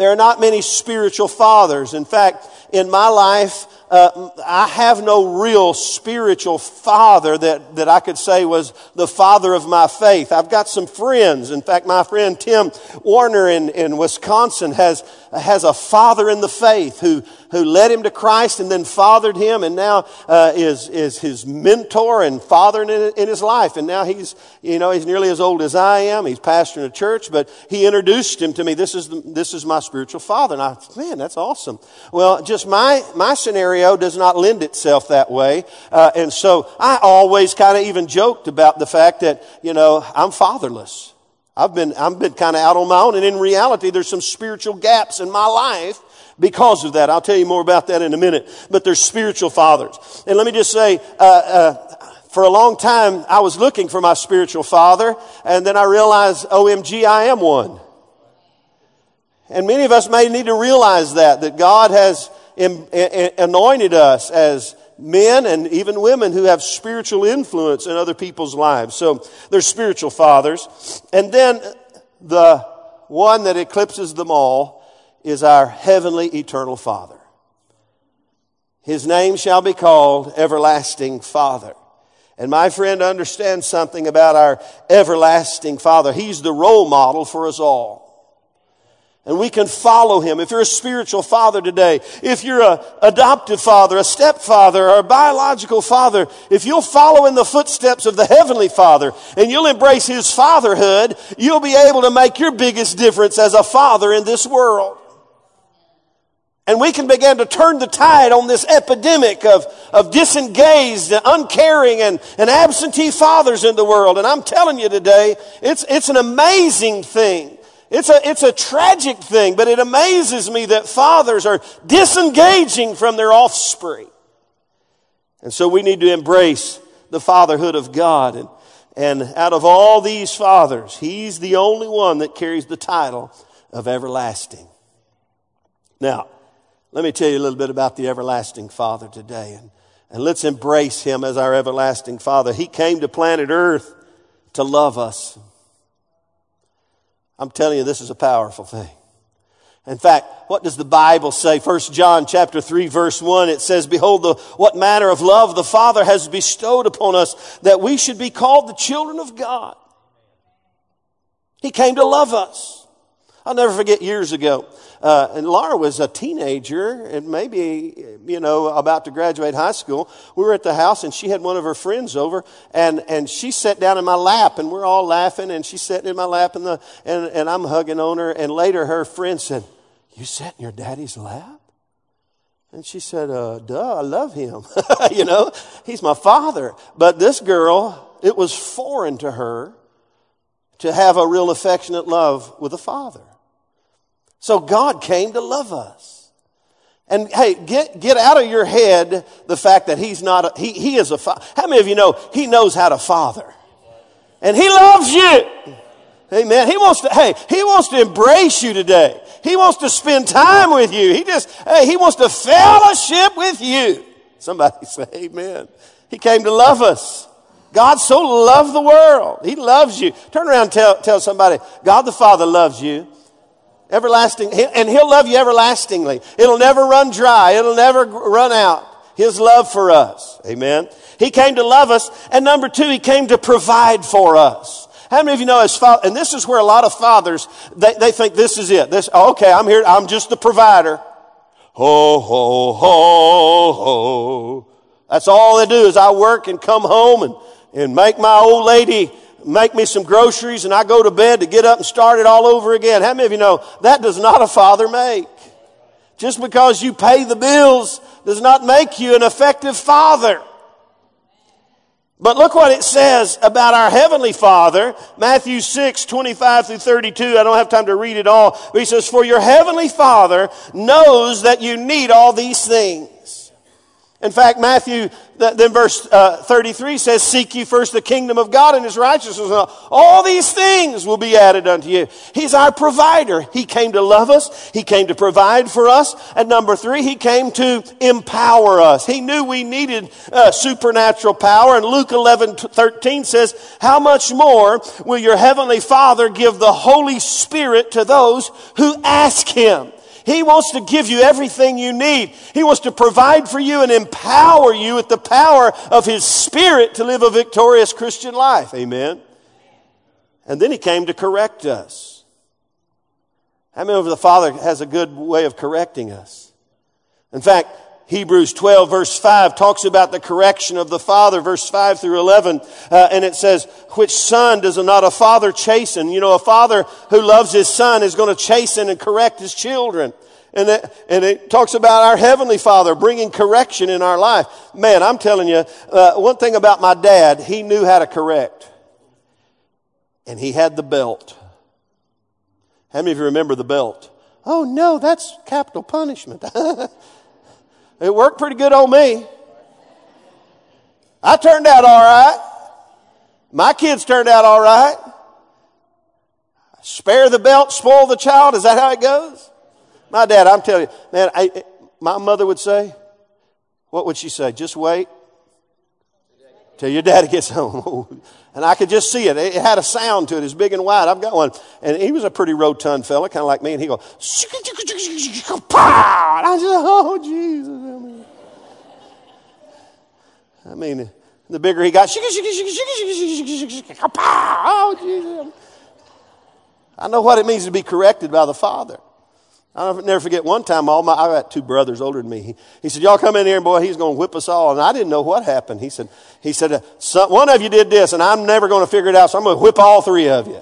There 0.00 0.08
are 0.08 0.16
not 0.16 0.40
many 0.40 0.62
spiritual 0.62 1.28
fathers. 1.28 1.92
In 1.92 2.06
fact, 2.06 2.46
in 2.72 2.88
my 2.88 3.08
life, 3.08 3.66
uh, 3.90 4.30
I 4.46 4.66
have 4.66 5.04
no 5.04 5.42
real 5.42 5.74
spiritual 5.74 6.56
father 6.56 7.36
that, 7.36 7.76
that 7.76 7.86
I 7.86 8.00
could 8.00 8.16
say 8.16 8.46
was 8.46 8.72
the 8.94 9.06
father 9.06 9.52
of 9.52 9.68
my 9.68 9.88
faith. 9.88 10.32
I've 10.32 10.48
got 10.48 10.70
some 10.70 10.86
friends. 10.86 11.50
In 11.50 11.60
fact, 11.60 11.86
my 11.86 12.02
friend 12.02 12.40
Tim 12.40 12.70
Warner 13.02 13.46
in, 13.50 13.68
in 13.68 13.98
Wisconsin 13.98 14.72
has, 14.72 15.04
has 15.32 15.64
a 15.64 15.72
father 15.72 16.28
in 16.28 16.40
the 16.40 16.48
faith 16.48 17.00
who, 17.00 17.22
who 17.50 17.64
led 17.64 17.90
him 17.90 18.02
to 18.02 18.10
Christ 18.10 18.60
and 18.60 18.70
then 18.70 18.84
fathered 18.84 19.36
him 19.36 19.62
and 19.62 19.76
now 19.76 20.06
uh, 20.28 20.52
is, 20.54 20.88
is 20.88 21.18
his 21.18 21.46
mentor 21.46 22.22
and 22.22 22.42
father 22.42 22.82
in, 22.82 22.90
in 23.16 23.28
his 23.28 23.42
life. 23.42 23.76
And 23.76 23.86
now 23.86 24.04
he's, 24.04 24.34
you 24.62 24.78
know, 24.78 24.90
he's 24.90 25.06
nearly 25.06 25.28
as 25.28 25.40
old 25.40 25.62
as 25.62 25.74
I 25.74 26.00
am. 26.00 26.26
He's 26.26 26.40
pastoring 26.40 26.84
a 26.84 26.90
church, 26.90 27.30
but 27.30 27.48
he 27.68 27.86
introduced 27.86 28.42
him 28.42 28.52
to 28.54 28.64
me. 28.64 28.74
This 28.74 28.94
is, 28.94 29.08
the, 29.08 29.22
this 29.24 29.54
is 29.54 29.64
my 29.64 29.80
spiritual 29.80 30.20
father. 30.20 30.54
And 30.54 30.62
I, 30.62 30.76
man, 30.96 31.18
that's 31.18 31.36
awesome. 31.36 31.78
Well, 32.12 32.42
just 32.42 32.66
my, 32.66 33.04
my 33.14 33.34
scenario 33.34 33.96
does 33.96 34.16
not 34.16 34.36
lend 34.36 34.62
itself 34.62 35.08
that 35.08 35.30
way. 35.30 35.64
Uh, 35.92 36.10
and 36.16 36.32
so 36.32 36.68
I 36.78 36.98
always 37.02 37.54
kind 37.54 37.76
of 37.76 37.84
even 37.84 38.06
joked 38.06 38.48
about 38.48 38.78
the 38.78 38.86
fact 38.86 39.20
that, 39.20 39.44
you 39.62 39.74
know, 39.74 40.04
I'm 40.14 40.32
fatherless. 40.32 41.14
I've 41.60 41.74
been, 41.74 41.92
I've 41.92 42.18
been 42.18 42.32
kind 42.32 42.56
of 42.56 42.62
out 42.62 42.78
on 42.78 42.88
my 42.88 43.00
own. 43.00 43.16
And 43.16 43.24
in 43.24 43.38
reality, 43.38 43.90
there's 43.90 44.08
some 44.08 44.22
spiritual 44.22 44.72
gaps 44.72 45.20
in 45.20 45.30
my 45.30 45.44
life 45.46 46.00
because 46.38 46.84
of 46.84 46.94
that. 46.94 47.10
I'll 47.10 47.20
tell 47.20 47.36
you 47.36 47.44
more 47.44 47.60
about 47.60 47.88
that 47.88 48.00
in 48.00 48.14
a 48.14 48.16
minute. 48.16 48.48
But 48.70 48.82
there's 48.82 48.98
spiritual 48.98 49.50
fathers. 49.50 50.24
And 50.26 50.38
let 50.38 50.46
me 50.46 50.52
just 50.52 50.72
say, 50.72 50.98
uh, 51.18 51.22
uh, 51.22 52.06
for 52.30 52.44
a 52.44 52.48
long 52.48 52.78
time, 52.78 53.26
I 53.28 53.40
was 53.40 53.58
looking 53.58 53.90
for 53.90 54.00
my 54.00 54.14
spiritual 54.14 54.62
father, 54.62 55.16
and 55.44 55.66
then 55.66 55.76
I 55.76 55.84
realized, 55.84 56.46
OMG, 56.48 57.04
I 57.04 57.24
am 57.24 57.40
one. 57.40 57.78
And 59.50 59.66
many 59.66 59.84
of 59.84 59.92
us 59.92 60.08
may 60.08 60.30
need 60.30 60.46
to 60.46 60.58
realize 60.58 61.14
that, 61.14 61.42
that 61.42 61.58
God 61.58 61.90
has 61.90 62.30
anointed 62.56 63.92
us 63.92 64.30
as 64.30 64.76
men 65.00 65.46
and 65.46 65.66
even 65.68 66.00
women 66.00 66.32
who 66.32 66.44
have 66.44 66.62
spiritual 66.62 67.24
influence 67.24 67.86
in 67.86 67.92
other 67.92 68.14
people's 68.14 68.54
lives. 68.54 68.94
So 68.94 69.26
they're 69.50 69.60
spiritual 69.60 70.10
fathers. 70.10 71.02
And 71.12 71.32
then 71.32 71.60
the 72.20 72.58
one 73.08 73.44
that 73.44 73.56
eclipses 73.56 74.14
them 74.14 74.30
all 74.30 74.84
is 75.24 75.42
our 75.42 75.66
heavenly 75.66 76.28
eternal 76.28 76.76
Father. 76.76 77.18
His 78.82 79.06
name 79.06 79.36
shall 79.36 79.62
be 79.62 79.74
called 79.74 80.32
Everlasting 80.36 81.20
Father. 81.20 81.74
And 82.38 82.50
my 82.50 82.70
friend 82.70 83.02
understands 83.02 83.66
something 83.66 84.06
about 84.06 84.34
our 84.34 84.62
everlasting 84.88 85.76
Father. 85.76 86.12
He's 86.12 86.40
the 86.40 86.52
role 86.52 86.88
model 86.88 87.24
for 87.24 87.46
us 87.46 87.60
all 87.60 88.09
and 89.26 89.38
we 89.38 89.50
can 89.50 89.66
follow 89.66 90.20
him. 90.20 90.40
If 90.40 90.50
you're 90.50 90.60
a 90.60 90.66
spiritual 90.66 91.22
father 91.22 91.60
today, 91.60 92.00
if 92.22 92.42
you're 92.42 92.62
a 92.62 92.82
adoptive 93.02 93.60
father, 93.60 93.98
a 93.98 94.04
stepfather, 94.04 94.88
or 94.88 95.00
a 95.00 95.02
biological 95.02 95.82
father, 95.82 96.26
if 96.50 96.64
you'll 96.64 96.80
follow 96.80 97.26
in 97.26 97.34
the 97.34 97.44
footsteps 97.44 98.06
of 98.06 98.16
the 98.16 98.24
heavenly 98.24 98.68
father 98.68 99.12
and 99.36 99.50
you'll 99.50 99.66
embrace 99.66 100.06
his 100.06 100.30
fatherhood, 100.32 101.16
you'll 101.36 101.60
be 101.60 101.76
able 101.76 102.02
to 102.02 102.10
make 102.10 102.38
your 102.38 102.52
biggest 102.52 102.96
difference 102.96 103.38
as 103.38 103.52
a 103.52 103.62
father 103.62 104.12
in 104.12 104.24
this 104.24 104.46
world. 104.46 104.96
And 106.66 106.80
we 106.80 106.92
can 106.92 107.06
begin 107.08 107.38
to 107.38 107.46
turn 107.46 107.78
the 107.78 107.88
tide 107.88 108.32
on 108.32 108.46
this 108.46 108.64
epidemic 108.64 109.44
of, 109.44 109.66
of 109.92 110.12
disengaged, 110.12 111.12
uncaring, 111.24 112.00
and, 112.00 112.20
and 112.38 112.48
absentee 112.48 113.10
fathers 113.10 113.64
in 113.64 113.76
the 113.76 113.84
world. 113.84 114.18
And 114.18 114.26
I'm 114.26 114.42
telling 114.42 114.78
you 114.78 114.88
today, 114.88 115.34
it's, 115.62 115.84
it's 115.88 116.08
an 116.08 116.16
amazing 116.16 117.02
thing 117.02 117.58
it's 117.90 118.08
a, 118.08 118.20
it's 118.24 118.44
a 118.44 118.52
tragic 118.52 119.18
thing, 119.18 119.56
but 119.56 119.66
it 119.66 119.80
amazes 119.80 120.48
me 120.48 120.66
that 120.66 120.88
fathers 120.88 121.44
are 121.44 121.60
disengaging 121.84 122.94
from 122.94 123.16
their 123.16 123.32
offspring. 123.32 124.08
And 125.42 125.52
so 125.52 125.66
we 125.66 125.82
need 125.82 126.00
to 126.00 126.12
embrace 126.12 126.80
the 127.10 127.20
fatherhood 127.20 127.74
of 127.74 127.92
God. 127.92 128.36
And, 128.36 128.48
and 128.96 129.22
out 129.34 129.52
of 129.52 129.64
all 129.64 130.00
these 130.00 130.32
fathers, 130.32 130.98
he's 130.98 131.40
the 131.40 131.56
only 131.56 131.88
one 131.88 132.18
that 132.18 132.36
carries 132.36 132.66
the 132.66 132.76
title 132.76 133.32
of 133.72 133.88
everlasting. 133.88 134.68
Now, 136.00 136.28
let 136.92 137.02
me 137.02 137.10
tell 137.10 137.28
you 137.28 137.38
a 137.38 137.40
little 137.40 137.58
bit 137.58 137.70
about 137.70 137.96
the 137.96 138.08
everlasting 138.08 138.68
Father 138.68 139.08
today. 139.08 139.54
And, 139.54 139.70
and 140.10 140.22
let's 140.22 140.44
embrace 140.44 141.02
him 141.02 141.24
as 141.24 141.36
our 141.36 141.54
everlasting 141.54 142.18
Father. 142.18 142.52
He 142.52 142.66
came 142.66 143.00
to 143.00 143.08
planet 143.08 143.50
Earth 143.50 143.94
to 144.52 144.62
love 144.62 144.96
us. 144.96 145.38
I'm 147.40 147.50
telling 147.50 147.78
you, 147.78 147.84
this 147.84 148.02
is 148.02 148.10
a 148.10 148.14
powerful 148.14 148.64
thing. 148.66 148.90
In 149.86 149.96
fact, 149.96 150.26
what 150.48 150.62
does 150.62 150.76
the 150.76 150.84
Bible 150.84 151.32
say? 151.32 151.58
First 151.58 151.92
John 151.92 152.26
chapter 152.26 152.60
3 152.60 152.88
verse 152.88 153.22
1, 153.22 153.48
it 153.48 153.62
says, 153.62 153.86
Behold, 153.86 154.22
the, 154.22 154.34
what 154.56 154.76
manner 154.76 155.08
of 155.08 155.22
love 155.22 155.56
the 155.56 155.64
Father 155.64 156.04
has 156.04 156.28
bestowed 156.28 156.86
upon 156.86 157.14
us 157.14 157.58
that 157.60 157.80
we 157.80 157.96
should 157.96 158.18
be 158.18 158.28
called 158.28 158.68
the 158.68 158.74
children 158.74 159.18
of 159.18 159.36
God. 159.36 159.74
He 161.62 161.70
came 161.70 161.94
to 161.94 162.04
love 162.04 162.34
us. 162.34 162.79
I'll 163.50 163.56
never 163.56 163.72
forget 163.72 164.00
years 164.00 164.30
ago. 164.30 164.64
Uh, 165.02 165.26
and 165.34 165.44
Laura 165.44 165.76
was 165.76 165.98
a 165.98 166.06
teenager 166.06 167.04
and 167.04 167.26
maybe, 167.26 168.16
you 168.24 168.38
know, 168.38 168.68
about 168.68 169.06
to 169.06 169.10
graduate 169.10 169.54
high 169.54 169.72
school. 169.72 170.08
We 170.36 170.44
were 170.44 170.54
at 170.54 170.62
the 170.62 170.72
house 170.72 171.02
and 171.02 171.12
she 171.12 171.30
had 171.30 171.40
one 171.40 171.56
of 171.56 171.64
her 171.64 171.74
friends 171.74 172.14
over 172.14 172.44
and, 172.72 173.02
and 173.08 173.28
she 173.28 173.50
sat 173.50 173.80
down 173.80 173.98
in 173.98 174.04
my 174.04 174.14
lap 174.14 174.60
and 174.60 174.70
we're 174.70 174.84
all 174.84 175.04
laughing 175.04 175.50
and 175.50 175.66
she's 175.66 175.82
sitting 175.82 176.08
in 176.08 176.14
my 176.14 176.26
lap 176.26 176.54
and, 176.54 176.64
the, 176.64 176.80
and, 177.04 177.26
and 177.32 177.50
I'm 177.50 177.64
hugging 177.64 177.98
on 177.98 178.18
her. 178.18 178.30
And 178.30 178.52
later 178.52 178.86
her 178.86 179.04
friend 179.04 179.40
said, 179.40 179.64
you 180.14 180.24
sat 180.24 180.54
in 180.56 180.62
your 180.62 180.70
daddy's 180.70 181.16
lap? 181.16 181.60
And 182.70 182.86
she 182.86 183.00
said, 183.00 183.30
uh, 183.30 183.58
duh, 183.58 183.96
I 183.96 184.02
love 184.02 184.32
him. 184.32 184.62
you 185.10 185.24
know, 185.24 185.50
he's 185.84 186.02
my 186.02 186.14
father. 186.14 186.74
But 186.96 187.18
this 187.18 187.40
girl, 187.40 188.16
it 188.22 188.36
was 188.36 188.54
foreign 188.54 189.18
to 189.18 189.32
her 189.32 189.74
to 190.78 190.92
have 190.92 191.16
a 191.16 191.26
real 191.26 191.50
affectionate 191.50 192.06
love 192.06 192.54
with 192.60 192.72
a 192.72 192.78
father. 192.78 193.22
So 194.40 194.58
God 194.58 195.02
came 195.02 195.34
to 195.34 195.40
love 195.40 195.72
us. 195.72 196.30
And 197.06 197.28
hey, 197.28 197.54
get, 197.54 198.00
get 198.00 198.16
out 198.16 198.42
of 198.42 198.48
your 198.48 198.64
head 198.64 199.24
the 199.46 199.56
fact 199.56 199.88
that 199.88 199.98
he's 199.98 200.22
not, 200.22 200.44
a, 200.44 200.52
he, 200.60 200.72
he 200.72 200.96
is 200.96 201.10
a 201.10 201.18
father. 201.18 201.44
How 201.56 201.66
many 201.66 201.80
of 201.80 201.88
you 201.88 201.94
know 201.94 202.18
he 202.32 202.46
knows 202.46 202.74
how 202.74 202.88
to 202.88 202.98
father? 202.98 203.52
And 204.40 204.56
he 204.56 204.68
loves 204.68 205.12
you. 205.12 205.74
Amen. 206.32 206.68
He 206.68 206.76
wants 206.76 207.00
to, 207.00 207.08
hey, 207.08 207.34
he 207.48 207.62
wants 207.64 207.88
to 207.88 208.00
embrace 208.00 208.62
you 208.62 208.72
today. 208.72 209.20
He 209.42 209.56
wants 209.56 209.78
to 209.78 209.90
spend 209.90 210.28
time 210.28 210.72
with 210.72 210.92
you. 210.92 211.12
He 211.12 211.24
just, 211.24 211.50
hey, 211.50 211.84
he 211.84 211.96
wants 211.96 212.16
to 212.16 212.28
fellowship 212.28 213.36
with 213.36 213.60
you. 213.60 214.04
Somebody 214.38 214.86
say 214.86 215.06
amen. 215.14 215.68
He 216.08 216.18
came 216.18 216.44
to 216.44 216.50
love 216.50 216.80
us. 216.80 217.28
God 217.72 217.96
so 217.96 218.20
loved 218.20 218.72
the 218.72 218.80
world. 218.80 219.40
He 219.44 219.56
loves 219.56 220.00
you. 220.00 220.12
Turn 220.30 220.48
around 220.48 220.70
tell, 220.70 221.00
tell 221.00 221.20
somebody, 221.20 221.58
God 221.84 222.02
the 222.02 222.12
Father 222.12 222.46
loves 222.46 222.80
you. 222.80 223.06
Everlasting, 223.90 224.52
and 224.52 224.88
He'll 224.88 225.08
love 225.08 225.26
you 225.26 225.36
everlastingly. 225.36 226.20
It'll 226.38 226.58
never 226.58 226.82
run 226.82 227.10
dry. 227.10 227.52
It'll 227.52 227.76
never 227.76 228.04
run 228.04 228.52
out. 228.52 228.86
His 229.16 229.38
love 229.38 229.70
for 229.70 229.90
us. 229.90 230.40
Amen. 230.46 230.88
He 231.18 231.30
came 231.30 231.56
to 231.56 231.62
love 231.62 231.90
us. 231.90 232.10
And 232.30 232.44
number 232.44 232.68
two, 232.68 232.88
He 232.88 232.98
came 232.98 233.26
to 233.28 233.38
provide 233.38 234.04
for 234.04 234.36
us. 234.36 234.88
How 235.10 235.24
many 235.24 235.34
of 235.34 235.40
you 235.40 235.46
know 235.46 235.60
as 235.60 235.76
father, 235.76 236.02
and 236.06 236.14
this 236.14 236.34
is 236.34 236.46
where 236.46 236.60
a 236.60 236.64
lot 236.64 236.84
of 236.84 236.94
fathers, 236.94 237.48
they, 237.74 237.94
they 237.98 238.12
think 238.12 238.34
this 238.34 238.58
is 238.58 238.70
it. 238.70 238.92
This, 238.92 239.08
oh, 239.12 239.32
okay, 239.32 239.52
I'm 239.52 239.66
here, 239.66 239.82
I'm 239.84 240.06
just 240.06 240.30
the 240.30 240.36
provider. 240.36 241.00
Ho, 241.72 242.20
ho, 242.20 242.72
ho, 242.72 243.72
ho. 243.72 244.66
That's 245.10 245.26
all 245.26 245.58
they 245.58 245.66
do 245.66 245.86
is 245.88 245.96
I 245.96 246.12
work 246.12 246.46
and 246.46 246.60
come 246.60 246.82
home 246.82 247.24
and, 247.24 247.34
and 247.74 247.94
make 247.94 248.18
my 248.18 248.38
old 248.38 248.64
lady 248.64 249.10
make 249.46 249.74
me 249.74 249.84
some 249.84 250.02
groceries 250.02 250.64
and 250.64 250.74
I 250.74 250.84
go 250.84 251.02
to 251.02 251.10
bed 251.10 251.40
to 251.40 251.46
get 251.46 251.64
up 251.64 251.78
and 251.78 251.86
start 251.86 252.18
it 252.18 252.26
all 252.26 252.46
over 252.46 252.74
again. 252.74 253.02
How 253.02 253.14
many 253.14 253.26
of 253.26 253.32
you 253.32 253.38
know 253.38 253.64
that 253.82 254.02
does 254.02 254.18
not 254.18 254.42
a 254.42 254.46
father 254.46 254.88
make? 254.88 255.26
Just 256.16 256.40
because 256.40 256.82
you 256.82 256.92
pay 256.92 257.24
the 257.24 257.36
bills 257.36 258.00
does 258.26 258.40
not 258.40 258.64
make 258.64 259.00
you 259.00 259.14
an 259.14 259.22
effective 259.22 259.76
father. 259.76 260.42
But 262.22 262.36
look 262.36 262.54
what 262.54 262.70
it 262.70 262.84
says 262.84 263.38
about 263.40 263.72
our 263.72 263.90
Heavenly 263.90 264.34
Father. 264.34 264.94
Matthew 265.16 265.60
6, 265.60 266.04
25 266.04 266.66
through 266.66 266.78
32. 266.78 267.38
I 267.38 267.42
don't 267.42 267.56
have 267.56 267.70
time 267.70 267.86
to 267.86 267.96
read 267.96 268.18
it 268.18 268.26
all. 268.26 268.60
But 268.72 268.80
he 268.80 268.84
says, 268.84 269.08
For 269.08 269.24
your 269.24 269.40
Heavenly 269.40 269.88
Father 269.88 270.50
knows 270.74 271.42
that 271.42 271.62
you 271.62 271.78
need 271.78 272.10
all 272.10 272.34
these 272.34 272.66
things. 272.66 273.08
In 274.22 274.32
fact, 274.32 274.60
Matthew, 274.60 275.08
then 275.38 275.72
verse 275.72 276.06
uh, 276.12 276.42
33 276.42 276.98
says, 276.98 277.22
Seek 277.22 277.54
ye 277.54 277.64
first 277.64 277.94
the 277.94 278.02
kingdom 278.02 278.36
of 278.36 278.50
God 278.50 278.74
and 278.74 278.84
his 278.84 278.98
righteousness. 278.98 279.50
All 279.90 280.22
these 280.22 280.52
things 280.52 281.06
will 281.06 281.16
be 281.16 281.38
added 281.38 281.66
unto 281.66 281.88
you. 281.88 282.06
He's 282.34 282.52
our 282.52 282.70
provider. 282.70 283.46
He 283.54 283.64
came 283.64 283.92
to 283.92 284.02
love 284.02 284.28
us. 284.28 284.70
He 284.74 284.82
came 284.82 285.06
to 285.06 285.14
provide 285.14 285.70
for 285.70 285.88
us. 285.88 286.14
And 286.36 286.50
number 286.50 286.76
three, 286.76 287.02
he 287.02 287.16
came 287.16 287.50
to 287.52 287.82
empower 287.98 288.82
us. 288.82 289.06
He 289.06 289.22
knew 289.22 289.44
we 289.44 289.64
needed 289.64 290.10
uh, 290.30 290.50
supernatural 290.50 291.32
power. 291.32 291.76
And 291.76 291.86
Luke 291.86 292.12
11, 292.12 292.56
13 292.56 293.24
says, 293.24 293.54
How 293.80 294.00
much 294.00 294.34
more 294.34 294.82
will 295.06 295.18
your 295.18 295.38
heavenly 295.38 295.80
Father 295.80 296.28
give 296.28 296.58
the 296.58 296.74
Holy 296.74 297.20
Spirit 297.20 297.92
to 297.92 298.04
those 298.04 298.50
who 298.76 299.00
ask 299.02 299.48
him? 299.48 299.92
He 300.24 300.42
wants 300.42 300.72
to 300.72 300.80
give 300.80 301.08
you 301.08 301.20
everything 301.20 301.78
you 301.78 301.92
need. 301.92 302.30
He 302.54 302.64
wants 302.64 302.80
to 302.80 302.92
provide 302.92 303.48
for 303.48 303.58
you 303.58 303.82
and 303.82 303.90
empower 303.90 304.72
you 304.72 304.94
with 304.94 305.08
the 305.08 305.18
power 305.18 305.72
of 305.90 306.06
His 306.06 306.24
Spirit 306.24 306.94
to 306.94 307.04
live 307.04 307.22
a 307.22 307.30
victorious 307.30 307.92
Christian 307.92 308.34
life. 308.34 308.74
Amen. 308.74 309.20
And 310.46 310.60
then 310.60 310.70
He 310.70 310.78
came 310.78 311.06
to 311.06 311.14
correct 311.14 311.66
us. 311.66 312.24
Many 313.76 313.92
of 313.92 314.04
the 314.04 314.16
Father 314.16 314.52
has 314.52 314.80
a 314.80 314.86
good 314.86 315.16
way 315.16 315.44
of 315.46 315.56
correcting 315.56 316.10
us? 316.10 316.52
In 317.32 317.40
fact, 317.40 317.68
Hebrews 318.10 318.54
12 318.54 318.90
verse 318.90 319.16
5 319.16 319.54
talks 319.54 319.84
about 319.84 320.10
the 320.10 320.18
correction 320.18 320.76
of 320.76 320.90
the 320.90 320.98
father, 320.98 321.40
verse 321.40 321.70
5 321.70 322.00
through 322.00 322.18
11, 322.18 322.60
uh, 322.90 323.08
and 323.12 323.24
it 323.24 323.36
says, 323.36 323.68
which 323.90 324.10
son 324.10 324.60
does 324.60 324.76
not 324.76 325.04
a 325.04 325.12
father 325.12 325.52
chasten? 325.52 326.08
You 326.08 326.18
know, 326.18 326.34
a 326.34 326.40
father 326.40 326.82
who 327.10 327.22
loves 327.22 327.52
his 327.52 327.68
son 327.68 328.02
is 328.02 328.16
going 328.16 328.34
to 328.34 328.44
chasten 328.44 328.88
and 328.88 328.98
correct 328.98 329.38
his 329.38 329.54
children. 329.54 330.12
And 330.52 330.68
it, 330.68 331.06
and 331.08 331.24
it 331.24 331.50
talks 331.50 331.74
about 331.74 332.02
our 332.02 332.16
heavenly 332.16 332.58
father 332.58 332.96
bringing 332.96 333.30
correction 333.30 333.88
in 333.88 334.02
our 334.02 334.18
life. 334.18 334.46
Man, 334.74 335.04
I'm 335.04 335.18
telling 335.18 335.46
you, 335.46 335.64
uh, 335.92 336.14
one 336.14 336.36
thing 336.36 336.56
about 336.56 336.80
my 336.80 336.94
dad, 336.94 337.38
he 337.38 337.62
knew 337.62 337.84
how 337.84 338.00
to 338.00 338.08
correct. 338.08 338.68
And 340.26 340.40
he 340.40 340.50
had 340.50 340.74
the 340.74 340.82
belt. 340.82 341.38
How 342.92 343.02
many 343.02 343.12
of 343.12 343.18
you 343.18 343.24
remember 343.26 343.54
the 343.54 343.62
belt? 343.62 344.10
Oh 344.44 344.64
no, 344.64 344.98
that's 344.98 345.32
capital 345.46 345.84
punishment. 345.84 346.44
It 348.00 348.14
worked 348.14 348.38
pretty 348.38 348.56
good 348.56 348.72
on 348.72 348.90
me. 348.90 349.26
I 351.22 351.36
turned 351.36 351.66
out 351.66 351.84
all 351.84 352.02
right. 352.02 352.46
My 353.52 353.72
kids 353.72 354.04
turned 354.04 354.28
out 354.28 354.44
all 354.44 354.60
right. 354.60 354.96
Spare 356.82 357.28
the 357.28 357.38
belt, 357.38 357.72
spoil 357.72 358.06
the 358.06 358.16
child. 358.16 358.54
Is 358.54 358.62
that 358.62 358.78
how 358.78 358.90
it 358.92 359.00
goes? 359.00 359.50
My 360.10 360.24
dad, 360.24 360.46
I'm 360.46 360.62
telling 360.62 360.88
you, 360.88 360.94
man, 361.12 361.30
I, 361.34 361.62
my 362.00 362.16
mother 362.16 362.46
would 362.46 362.58
say, 362.58 362.94
what 363.90 364.06
would 364.06 364.16
she 364.16 364.28
say? 364.28 364.52
Just 364.52 364.76
wait 364.76 365.08
till 366.78 366.88
your 366.88 367.02
daddy 367.02 367.28
gets 367.28 367.50
home. 367.60 368.22
and 368.54 368.64
I 368.64 368.74
could 368.74 368.88
just 368.88 369.12
see 369.12 369.28
it. 369.28 369.36
It 369.36 369.52
had 369.54 369.78
a 369.78 369.82
sound 369.82 370.28
to 370.28 370.38
it. 370.38 370.44
It's 370.44 370.54
big 370.54 370.72
and 370.72 370.84
wide. 370.84 371.08
I've 371.08 371.20
got 371.20 371.34
one. 371.34 371.50
And 371.82 372.00
he 372.00 372.12
was 372.12 372.24
a 372.24 372.30
pretty 372.30 372.54
rotund 372.54 373.04
fella, 373.04 373.28
kind 373.28 373.42
of 373.42 373.46
like 373.46 373.62
me. 373.62 373.74
And 373.74 373.82
he 373.82 373.86
go, 373.86 373.98
pow! 375.68 376.36
And 376.38 376.46
I 376.46 376.56
said, 376.56 376.66
oh, 376.66 377.18
Jesus. 377.22 377.49
I 380.64 380.74
mean, 380.74 381.10
the 381.48 381.58
bigger 381.58 381.82
he 381.82 381.90
got, 381.90 382.08
oh. 384.16 385.52
I 386.98 387.08
know 387.08 387.22
what 387.22 387.38
it 387.38 387.46
means 387.46 387.64
to 387.64 387.70
be 387.70 387.82
corrected 387.82 388.30
by 388.30 388.44
the 388.46 388.54
Father. 388.54 388.98
I'll 389.74 390.02
never 390.02 390.20
forget 390.20 390.44
one 390.44 390.64
time, 390.64 390.88
all 390.88 391.02
my, 391.02 391.12
I 391.12 391.28
got 391.28 391.50
two 391.50 391.62
brothers 391.62 392.00
older 392.00 392.20
than 392.20 392.30
me. 392.30 392.42
He, 392.42 392.56
he 392.82 392.88
said, 392.88 393.02
y'all 393.02 393.18
come 393.18 393.36
in 393.36 393.46
here 393.46 393.60
boy, 393.60 393.80
he's 393.80 393.96
going 393.96 394.16
to 394.16 394.18
whip 394.18 394.34
us 394.34 394.48
all. 394.48 394.72
And 394.72 394.80
I 394.80 394.92
didn't 394.92 395.10
know 395.10 395.22
what 395.22 395.44
happened. 395.44 395.80
He 395.80 395.90
said, 395.90 396.08
he 396.42 396.52
said, 396.52 396.72
uh, 396.72 396.80
one 397.28 397.48
of 397.48 397.62
you 397.62 397.68
did 397.68 397.88
this 397.88 398.12
and 398.12 398.22
I'm 398.22 398.46
never 398.46 398.68
going 398.68 398.84
to 398.84 398.90
figure 398.90 399.08
it 399.10 399.16
out. 399.16 399.30
So 399.30 399.38
I'm 399.38 399.44
going 399.44 399.56
to 399.56 399.62
whip 399.62 399.78
all 399.78 400.02
three 400.02 400.28
of 400.28 400.48
you. 400.48 400.60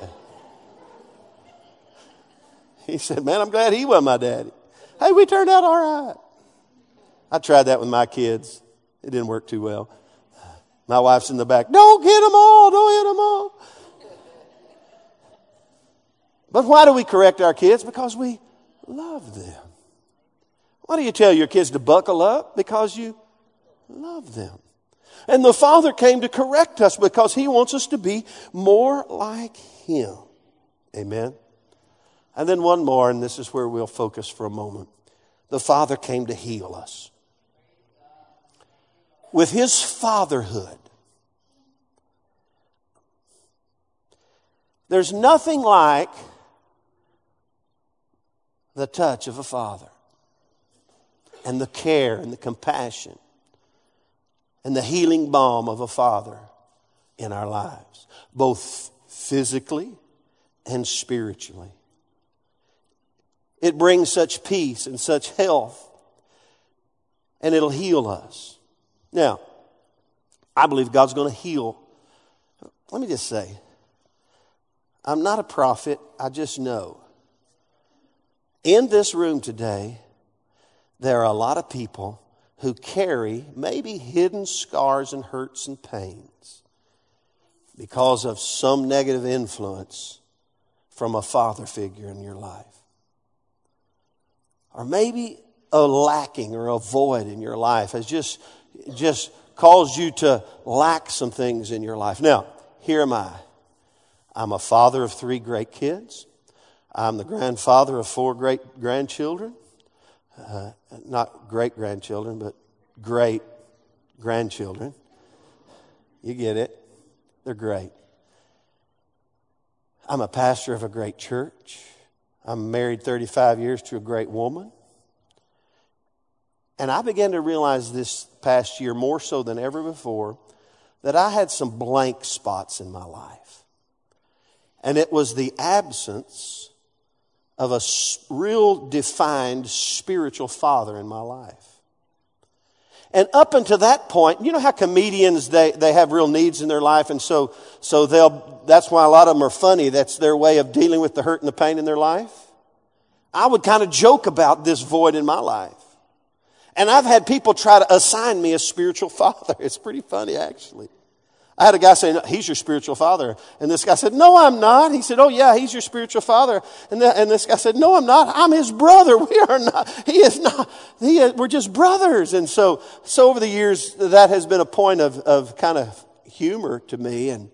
He 2.87 2.99
said, 2.99 3.25
man, 3.25 3.41
I'm 3.41 3.51
glad 3.51 3.73
he 3.73 3.85
wasn't 3.85 4.05
my 4.05 4.17
daddy. 4.19 4.51
Hey, 5.01 5.13
we 5.13 5.27
turned 5.27 5.49
out 5.49 5.65
all 5.65 6.07
right. 6.07 6.17
I 7.31 7.39
tried 7.39 7.65
that 7.65 7.81
with 7.81 7.89
my 7.89 8.07
kids. 8.07 8.63
It 9.09 9.13
didn't 9.13 9.29
work 9.29 9.47
too 9.47 9.63
well. 9.63 9.89
My 10.87 11.01
wife's 11.01 11.31
in 11.31 11.39
the 11.39 11.47
back. 11.47 11.73
Don't 11.73 12.03
hit 12.03 12.21
them 12.21 12.35
all. 12.35 12.71
Don't 12.71 12.93
hit 12.93 13.11
them 13.11 13.19
all. 13.19 13.61
But 16.53 16.67
why 16.67 16.85
do 16.85 16.93
we 16.93 17.05
correct 17.05 17.41
our 17.41 17.55
kids? 17.55 17.83
Because 17.83 18.15
we 18.15 18.39
love 18.87 19.35
them. 19.35 19.63
Why 20.83 20.97
do 20.97 21.03
you 21.03 21.13
tell 21.13 21.33
your 21.33 21.47
kids 21.47 21.71
to 21.71 21.79
buckle 21.79 22.21
up? 22.21 22.55
Because 22.55 22.99
you 22.99 23.17
love 23.89 24.35
them. 24.35 24.59
And 25.27 25.43
the 25.43 25.55
Father 25.55 25.95
came 25.95 26.21
to 26.21 26.29
correct 26.29 26.83
us 26.83 26.99
because 26.99 27.35
He 27.35 27.49
wants 27.49 27.73
us 27.73 27.87
to 27.87 27.97
be 27.97 28.27
more 28.53 29.07
like 29.09 29.57
Him. 29.57 30.19
Amen. 30.95 31.33
And 32.37 32.47
then 32.47 32.61
one 32.61 32.85
more, 32.85 33.09
and 33.09 33.23
this 33.23 33.39
is 33.39 33.55
where 33.55 33.67
we'll 33.67 33.87
focus 33.87 34.29
for 34.29 34.45
a 34.45 34.51
moment. 34.51 34.91
The 35.49 35.61
Father 35.61 35.97
came 35.97 36.27
to 36.27 36.35
heal 36.35 36.75
us. 36.75 37.11
With 39.33 39.51
His 39.51 39.83
fatherhood, 39.83 40.79
there's 44.89 45.13
nothing 45.13 45.61
like 45.61 46.11
the 48.75 48.87
touch 48.87 49.27
of 49.27 49.39
a 49.39 49.43
father 49.43 49.89
and 51.45 51.61
the 51.61 51.67
care 51.67 52.17
and 52.17 52.33
the 52.33 52.37
compassion 52.37 53.19
and 54.65 54.77
the 54.77 54.83
healing 54.83 55.31
balm 55.31 55.69
of 55.69 55.81
a 55.81 55.89
father 55.89 56.39
in 57.17 57.33
our 57.33 57.47
lives, 57.47 58.07
both 58.35 58.91
physically 59.09 59.93
and 60.67 60.87
spiritually. 60.87 61.73
It 63.61 63.77
brings 63.77 64.13
such 64.13 64.45
peace 64.45 64.87
and 64.87 65.01
such 65.01 65.31
health, 65.33 65.91
and 67.41 67.55
it'll 67.55 67.71
heal 67.71 68.07
us. 68.07 68.58
Now, 69.19 69.41
I 70.57 70.69
believe 70.69 70.93
God's 70.93 71.13
going 71.13 71.29
to 71.29 71.37
heal. 71.37 71.77
Let 72.93 73.01
me 73.01 73.09
just 73.09 73.27
say, 73.27 73.59
I'm 75.05 75.25
not 75.25 75.41
a 75.41 75.43
prophet, 75.43 75.99
I 76.21 76.29
just 76.29 76.61
know 76.61 77.01
in 78.63 78.89
this 78.89 79.17
room 79.17 79.41
today, 79.41 79.99
there 81.01 81.19
are 81.19 81.25
a 81.25 81.33
lot 81.33 81.57
of 81.59 81.69
people 81.69 82.23
who 82.59 82.75
carry 82.75 83.45
maybe 83.57 83.99
hidden 83.99 84.47
scars 84.47 85.13
and 85.13 85.25
hurts 85.25 85.67
and 85.67 85.83
pains 85.83 86.63
because 87.77 88.25
of 88.25 88.39
some 88.39 88.87
negative 88.87 89.27
influence 89.27 90.21
from 90.91 91.17
a 91.17 91.23
father 91.23 91.67
figure 91.67 92.09
in 92.09 92.21
your 92.21 92.37
life. 92.37 92.67
Or 94.73 94.85
maybe 94.85 95.41
a 95.73 95.81
lacking 95.81 96.55
or 96.55 96.69
a 96.69 96.79
void 96.79 97.27
in 97.27 97.41
your 97.41 97.57
life 97.57 97.93
has 97.93 98.07
just, 98.07 98.41
just 98.95 99.31
caused 99.57 99.99
you 99.99 100.11
to 100.13 100.45
lack 100.65 101.11
some 101.11 101.31
things 101.31 101.71
in 101.71 101.83
your 101.83 101.97
life. 101.97 102.21
Now, 102.21 102.47
here 102.81 103.03
am 103.03 103.13
I. 103.13 103.33
I'm 104.35 104.53
a 104.53 104.59
father 104.59 105.03
of 105.03 105.13
three 105.13 105.41
great 105.41 105.73
kids. 105.73 106.27
I'm 106.95 107.17
the 107.17 107.25
grandfather 107.25 107.99
of 107.99 108.07
four 108.07 108.35
great 108.35 108.81
grandchildren. 108.81 109.55
Uh, 110.39 110.71
not 111.05 111.49
great 111.49 111.75
grandchildren, 111.75 112.39
but 112.39 112.55
great 113.03 113.43
grandchildren. 114.21 114.95
You 116.23 116.35
get 116.35 116.57
it? 116.57 116.79
They're 117.45 117.55
great. 117.55 117.91
I'm 120.09 120.21
a 120.21 120.29
pastor 120.29 120.73
of 120.73 120.83
a 120.83 120.89
great 120.89 121.19
church. 121.19 121.81
I'm 122.45 122.71
married 122.71 123.03
35 123.03 123.59
years 123.59 123.83
to 123.83 123.97
a 123.97 124.01
great 124.01 124.31
woman. 124.31 124.73
And 126.79 126.91
I 126.91 127.03
began 127.03 127.33
to 127.33 127.41
realize 127.41 127.93
this 127.93 128.27
past 128.43 128.81
year, 128.81 128.95
more 128.95 129.21
so 129.21 129.43
than 129.43 129.59
ever 129.59 129.83
before, 129.83 130.39
that 131.03 131.17
I 131.17 131.31
had 131.31 131.51
some 131.51 131.79
blank 131.79 132.25
spots 132.25 132.81
in 132.81 132.91
my 132.91 133.05
life. 133.05 133.65
And 134.83 134.97
it 134.97 135.13
was 135.13 135.35
the 135.35 135.53
absence 135.59 136.71
of 137.59 137.73
a 137.73 137.81
real 138.33 138.89
defined 138.89 139.69
spiritual 139.69 140.49
father 140.49 140.97
in 140.97 141.07
my 141.07 141.21
life. 141.21 141.69
And 143.13 143.27
up 143.33 143.55
until 143.55 143.79
that 143.79 144.09
point, 144.09 144.45
you 144.45 144.53
know 144.53 144.61
how 144.61 144.71
comedians, 144.71 145.49
they, 145.49 145.73
they 145.73 145.95
have 145.95 146.13
real 146.13 146.29
needs 146.29 146.61
in 146.61 146.69
their 146.69 146.81
life. 146.81 147.11
And 147.11 147.21
so, 147.21 147.55
so 147.81 148.07
they'll, 148.07 148.63
that's 148.67 148.91
why 148.91 149.05
a 149.05 149.09
lot 149.09 149.29
of 149.29 149.35
them 149.35 149.43
are 149.43 149.51
funny. 149.51 149.89
That's 149.89 150.19
their 150.19 150.37
way 150.37 150.59
of 150.59 150.73
dealing 150.73 151.01
with 151.01 151.15
the 151.15 151.23
hurt 151.23 151.41
and 151.41 151.49
the 151.49 151.53
pain 151.53 151.79
in 151.79 151.85
their 151.85 151.97
life. 151.97 152.31
I 153.33 153.47
would 153.47 153.63
kind 153.63 153.83
of 153.83 153.91
joke 153.91 154.27
about 154.27 154.65
this 154.65 154.83
void 154.83 155.15
in 155.15 155.25
my 155.25 155.39
life. 155.39 155.73
And 156.79 156.89
I've 156.89 157.05
had 157.05 157.27
people 157.27 157.55
try 157.55 157.81
to 157.81 157.95
assign 157.95 158.41
me 158.41 158.55
a 158.55 158.59
spiritual 158.59 159.09
father. 159.23 159.55
It's 159.59 159.77
pretty 159.77 160.01
funny, 160.01 160.37
actually. 160.37 160.89
I 161.59 161.65
had 161.65 161.75
a 161.75 161.79
guy 161.81 161.95
say, 161.95 162.17
he's 162.29 162.47
your 162.47 162.55
spiritual 162.55 162.95
father. 162.95 163.35
And 163.59 163.69
this 163.69 163.85
guy 163.85 163.97
said, 163.97 164.13
no, 164.15 164.39
I'm 164.39 164.61
not. 164.61 164.93
He 164.93 165.03
said, 165.03 165.19
oh 165.19 165.29
yeah, 165.29 165.57
he's 165.57 165.73
your 165.73 165.83
spiritual 165.83 166.21
father. 166.21 166.63
And, 166.93 167.03
the, 167.03 167.19
and 167.19 167.29
this 167.29 167.47
guy 167.47 167.57
said, 167.57 167.75
no, 167.75 167.97
I'm 167.97 168.07
not. 168.07 168.33
I'm 168.35 168.53
his 168.53 168.71
brother. 168.71 169.19
We 169.29 169.39
are 169.41 169.59
not. 169.59 169.89
He 170.07 170.19
is 170.19 170.39
not. 170.39 170.71
He 171.01 171.19
is, 171.19 171.33
we're 171.35 171.49
just 171.49 171.73
brothers. 171.73 172.33
And 172.33 172.49
so, 172.49 172.81
so 173.03 173.29
over 173.29 173.41
the 173.41 173.49
years, 173.49 173.95
that 173.97 174.31
has 174.31 174.47
been 174.47 174.61
a 174.61 174.65
point 174.65 175.01
of, 175.01 175.19
of 175.19 175.57
kind 175.57 175.77
of 175.77 176.05
humor 176.31 176.79
to 176.87 176.97
me. 176.97 177.31
And, 177.31 177.51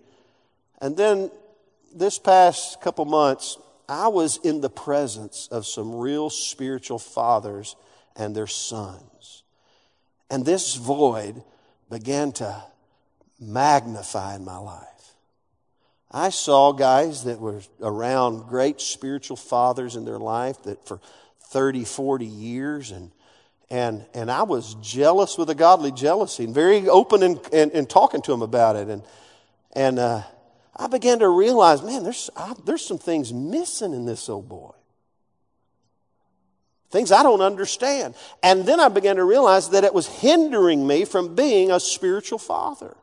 and 0.79 0.95
then 0.95 1.31
this 1.93 2.19
past 2.19 2.79
couple 2.81 3.05
months, 3.05 3.57
I 3.89 4.07
was 4.09 4.37
in 4.43 4.61
the 4.61 4.69
presence 4.69 5.47
of 5.51 5.65
some 5.65 5.95
real 5.95 6.29
spiritual 6.29 6.99
fathers 6.99 7.75
and 8.15 8.35
their 8.35 8.47
sons. 8.47 9.43
And 10.29 10.45
this 10.45 10.75
void 10.75 11.43
began 11.89 12.31
to 12.33 12.63
magnify 13.39 14.35
in 14.35 14.45
my 14.45 14.57
life. 14.57 14.87
I 16.11 16.29
saw 16.29 16.71
guys 16.71 17.25
that 17.25 17.39
were 17.39 17.61
around 17.81 18.47
great 18.47 18.79
spiritual 18.79 19.37
fathers 19.37 19.95
in 19.95 20.05
their 20.05 20.19
life 20.19 20.63
that 20.63 20.87
for 20.87 20.99
30, 21.47 21.85
40 21.85 22.25
years 22.25 22.91
and 22.91 23.11
and 23.71 24.05
and 24.13 24.29
I 24.29 24.43
was 24.43 24.75
jealous 24.75 25.39
with 25.39 25.49
a 25.49 25.55
godly 25.55 25.91
jealousy 25.91 26.43
and 26.43 26.53
very 26.53 26.87
open 26.87 27.23
and, 27.23 27.39
and, 27.51 27.71
and 27.71 27.89
talking 27.89 28.21
to 28.21 28.31
them 28.31 28.43
about 28.43 28.75
it 28.75 28.87
and 28.89 29.01
and 29.73 29.99
uh, 29.99 30.21
I 30.75 30.87
began 30.87 31.19
to 31.19 31.29
realize, 31.29 31.81
man, 31.81 32.03
there's 32.03 32.29
I, 32.35 32.53
there's 32.65 32.85
some 32.85 32.97
things 32.97 33.33
missing 33.33 33.93
in 33.93 34.05
this 34.05 34.29
old 34.29 34.47
boy. 34.47 34.71
Things 36.95 37.11
I 37.11 37.23
don't 37.23 37.41
understand. 37.41 38.15
And 38.41 38.65
then 38.65 38.79
I 38.79 38.87
began 38.87 39.17
to 39.17 39.25
realize 39.25 39.71
that 39.71 39.83
it 39.83 39.93
was 39.93 40.07
hindering 40.07 40.87
me 40.87 41.03
from 41.03 41.35
being 41.35 41.69
a 41.69 41.77
spiritual 41.77 42.39
father 42.39 42.95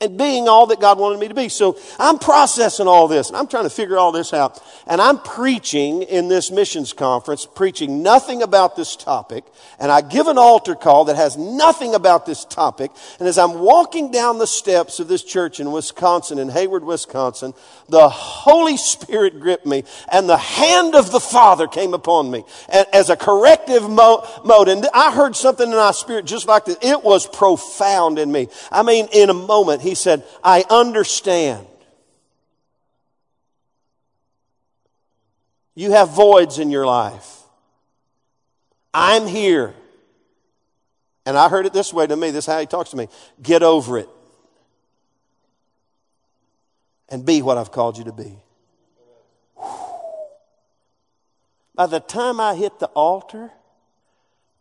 and 0.00 0.16
being 0.16 0.46
all 0.46 0.66
that 0.66 0.78
God 0.78 0.96
wanted 0.96 1.18
me 1.18 1.26
to 1.26 1.34
be. 1.34 1.48
So 1.48 1.76
I'm 1.98 2.20
processing 2.20 2.86
all 2.86 3.08
this 3.08 3.28
and 3.28 3.36
I'm 3.36 3.48
trying 3.48 3.64
to 3.64 3.70
figure 3.70 3.98
all 3.98 4.12
this 4.12 4.32
out. 4.32 4.62
And 4.86 5.00
I'm 5.00 5.18
preaching 5.18 6.02
in 6.02 6.28
this 6.28 6.52
missions 6.52 6.92
conference, 6.92 7.46
preaching 7.46 8.00
nothing 8.00 8.40
about 8.42 8.76
this 8.76 8.94
topic. 8.94 9.44
And 9.80 9.90
I 9.90 10.02
give 10.02 10.28
an 10.28 10.38
altar 10.38 10.76
call 10.76 11.06
that 11.06 11.16
has 11.16 11.36
nothing 11.36 11.96
about 11.96 12.26
this 12.26 12.44
topic. 12.44 12.92
And 13.18 13.26
as 13.26 13.38
I'm 13.38 13.58
walking 13.58 14.12
down 14.12 14.38
the 14.38 14.46
steps 14.46 15.00
of 15.00 15.08
this 15.08 15.24
church 15.24 15.58
in 15.58 15.72
Wisconsin, 15.72 16.38
in 16.38 16.48
Hayward, 16.48 16.84
Wisconsin, 16.84 17.52
the 17.88 18.08
Holy 18.08 18.76
Spirit 18.76 19.40
gripped 19.40 19.66
me 19.66 19.82
and 20.12 20.28
the 20.28 20.36
hand 20.36 20.94
of 20.94 21.10
the 21.10 21.18
Father 21.18 21.66
came 21.66 21.92
upon 21.92 22.30
me 22.30 22.44
as 22.68 23.10
a 23.10 23.16
corrective 23.16 23.90
mode. 23.90 24.68
And 24.68 24.86
I 24.94 25.10
heard 25.10 25.34
something 25.34 25.68
in 25.68 25.76
my 25.76 25.90
spirit 25.90 26.24
just 26.24 26.46
like 26.46 26.66
this. 26.66 26.78
It 26.82 27.02
was 27.02 27.26
profound 27.26 28.20
in 28.20 28.30
me. 28.30 28.46
I 28.70 28.84
mean, 28.84 29.08
in 29.12 29.28
a 29.28 29.34
moment, 29.34 29.87
he 29.88 29.94
said, 29.94 30.24
I 30.44 30.64
understand. 30.68 31.66
You 35.74 35.92
have 35.92 36.10
voids 36.10 36.58
in 36.58 36.70
your 36.70 36.86
life. 36.86 37.40
I'm 38.92 39.26
here. 39.26 39.74
And 41.24 41.36
I 41.36 41.48
heard 41.48 41.66
it 41.66 41.72
this 41.72 41.92
way 41.92 42.06
to 42.06 42.16
me. 42.16 42.30
This 42.30 42.44
is 42.44 42.52
how 42.52 42.60
he 42.60 42.66
talks 42.66 42.90
to 42.90 42.96
me. 42.96 43.08
Get 43.42 43.62
over 43.62 43.98
it. 43.98 44.08
And 47.08 47.24
be 47.24 47.42
what 47.42 47.58
I've 47.58 47.72
called 47.72 47.96
you 47.96 48.04
to 48.04 48.12
be. 48.12 48.36
By 51.74 51.86
the 51.86 52.00
time 52.00 52.40
I 52.40 52.54
hit 52.54 52.78
the 52.80 52.88
altar, 52.88 53.52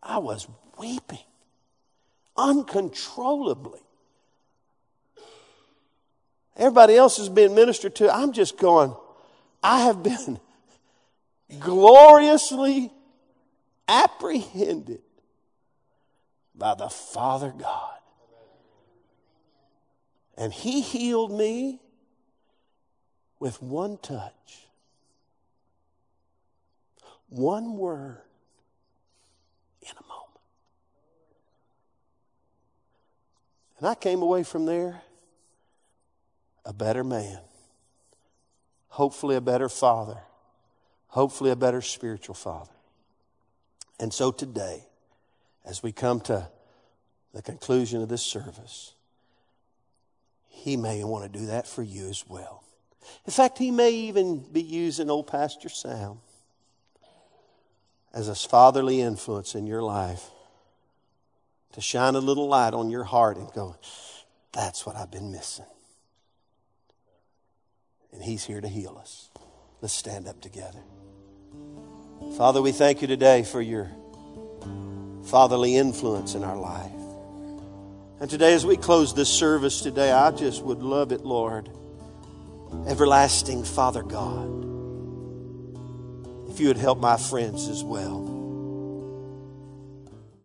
I 0.03 0.19
was 0.19 0.47
weeping 0.77 1.19
uncontrollably. 2.37 3.79
Everybody 6.57 6.95
else 6.95 7.19
is 7.19 7.29
being 7.29 7.53
ministered 7.53 7.95
to. 7.95 8.13
I'm 8.13 8.33
just 8.33 8.57
going, 8.57 8.95
I 9.61 9.81
have 9.81 10.01
been 10.01 10.39
gloriously 11.59 12.91
apprehended 13.87 15.01
by 16.55 16.73
the 16.73 16.89
Father 16.89 17.53
God. 17.55 17.93
And 20.35 20.51
He 20.51 20.81
healed 20.81 21.31
me 21.31 21.79
with 23.39 23.61
one 23.61 23.99
touch, 23.99 24.65
one 27.29 27.77
word 27.77 28.21
in 29.83 29.91
a 29.91 30.07
moment. 30.07 30.41
And 33.77 33.87
I 33.87 33.93
came 33.93 34.23
away 34.23 34.41
from 34.41 34.65
there 34.65 35.03
a 36.67 36.73
better 36.73 37.03
man, 37.03 37.39
hopefully 38.89 39.37
a 39.37 39.41
better 39.41 39.69
father, 39.69 40.17
hopefully 41.07 41.49
a 41.49 41.55
better 41.55 41.81
spiritual 41.81 42.35
father. 42.35 42.73
And 44.01 44.13
so 44.13 44.31
today, 44.31 44.83
as 45.65 45.81
we 45.81 45.93
come 45.93 46.19
to 46.21 46.49
the 47.33 47.41
conclusion 47.41 48.01
of 48.01 48.09
this 48.09 48.21
service, 48.21 48.93
he 50.49 50.75
may 50.75 51.01
want 51.05 51.31
to 51.31 51.39
do 51.39 51.45
that 51.45 51.67
for 51.67 51.83
you 51.83 52.09
as 52.09 52.25
well. 52.27 52.65
In 53.25 53.31
fact, 53.31 53.57
he 53.57 53.71
may 53.71 53.91
even 53.91 54.39
be 54.51 54.61
using 54.61 55.09
old 55.09 55.27
Pastor 55.27 55.69
Sam 55.69 56.17
as 58.13 58.27
a 58.27 58.35
fatherly 58.35 58.99
influence 58.99 59.55
in 59.55 59.67
your 59.67 59.81
life 59.81 60.31
to 61.71 61.79
shine 61.79 62.15
a 62.15 62.19
little 62.19 62.49
light 62.49 62.73
on 62.73 62.89
your 62.89 63.05
heart 63.05 63.37
and 63.37 63.49
go, 63.53 63.77
that's 64.51 64.85
what 64.85 64.97
I've 64.97 65.11
been 65.11 65.31
missing 65.31 65.65
and 68.11 68.23
He's 68.23 68.45
here 68.45 68.61
to 68.61 68.67
heal 68.67 68.97
us. 68.99 69.29
Let's 69.81 69.93
stand 69.93 70.27
up 70.27 70.41
together. 70.41 70.79
Father, 72.37 72.61
we 72.61 72.71
thank 72.71 73.01
you 73.01 73.07
today 73.07 73.43
for 73.43 73.61
your 73.61 73.89
fatherly 75.25 75.75
influence 75.75 76.35
in 76.35 76.43
our 76.43 76.57
life. 76.57 76.91
And 78.19 78.29
today, 78.29 78.53
as 78.53 78.65
we 78.65 78.77
close 78.77 79.13
this 79.13 79.29
service 79.29 79.81
today, 79.81 80.11
I 80.11 80.31
just 80.31 80.63
would 80.63 80.79
love 80.79 81.11
it, 81.11 81.23
Lord. 81.23 81.69
Everlasting 82.87 83.63
Father 83.63 84.03
God, 84.03 84.47
if 86.49 86.59
you 86.59 86.67
would 86.67 86.77
help 86.77 86.99
my 86.99 87.17
friends 87.17 87.67
as 87.69 87.83
well. 87.83 88.36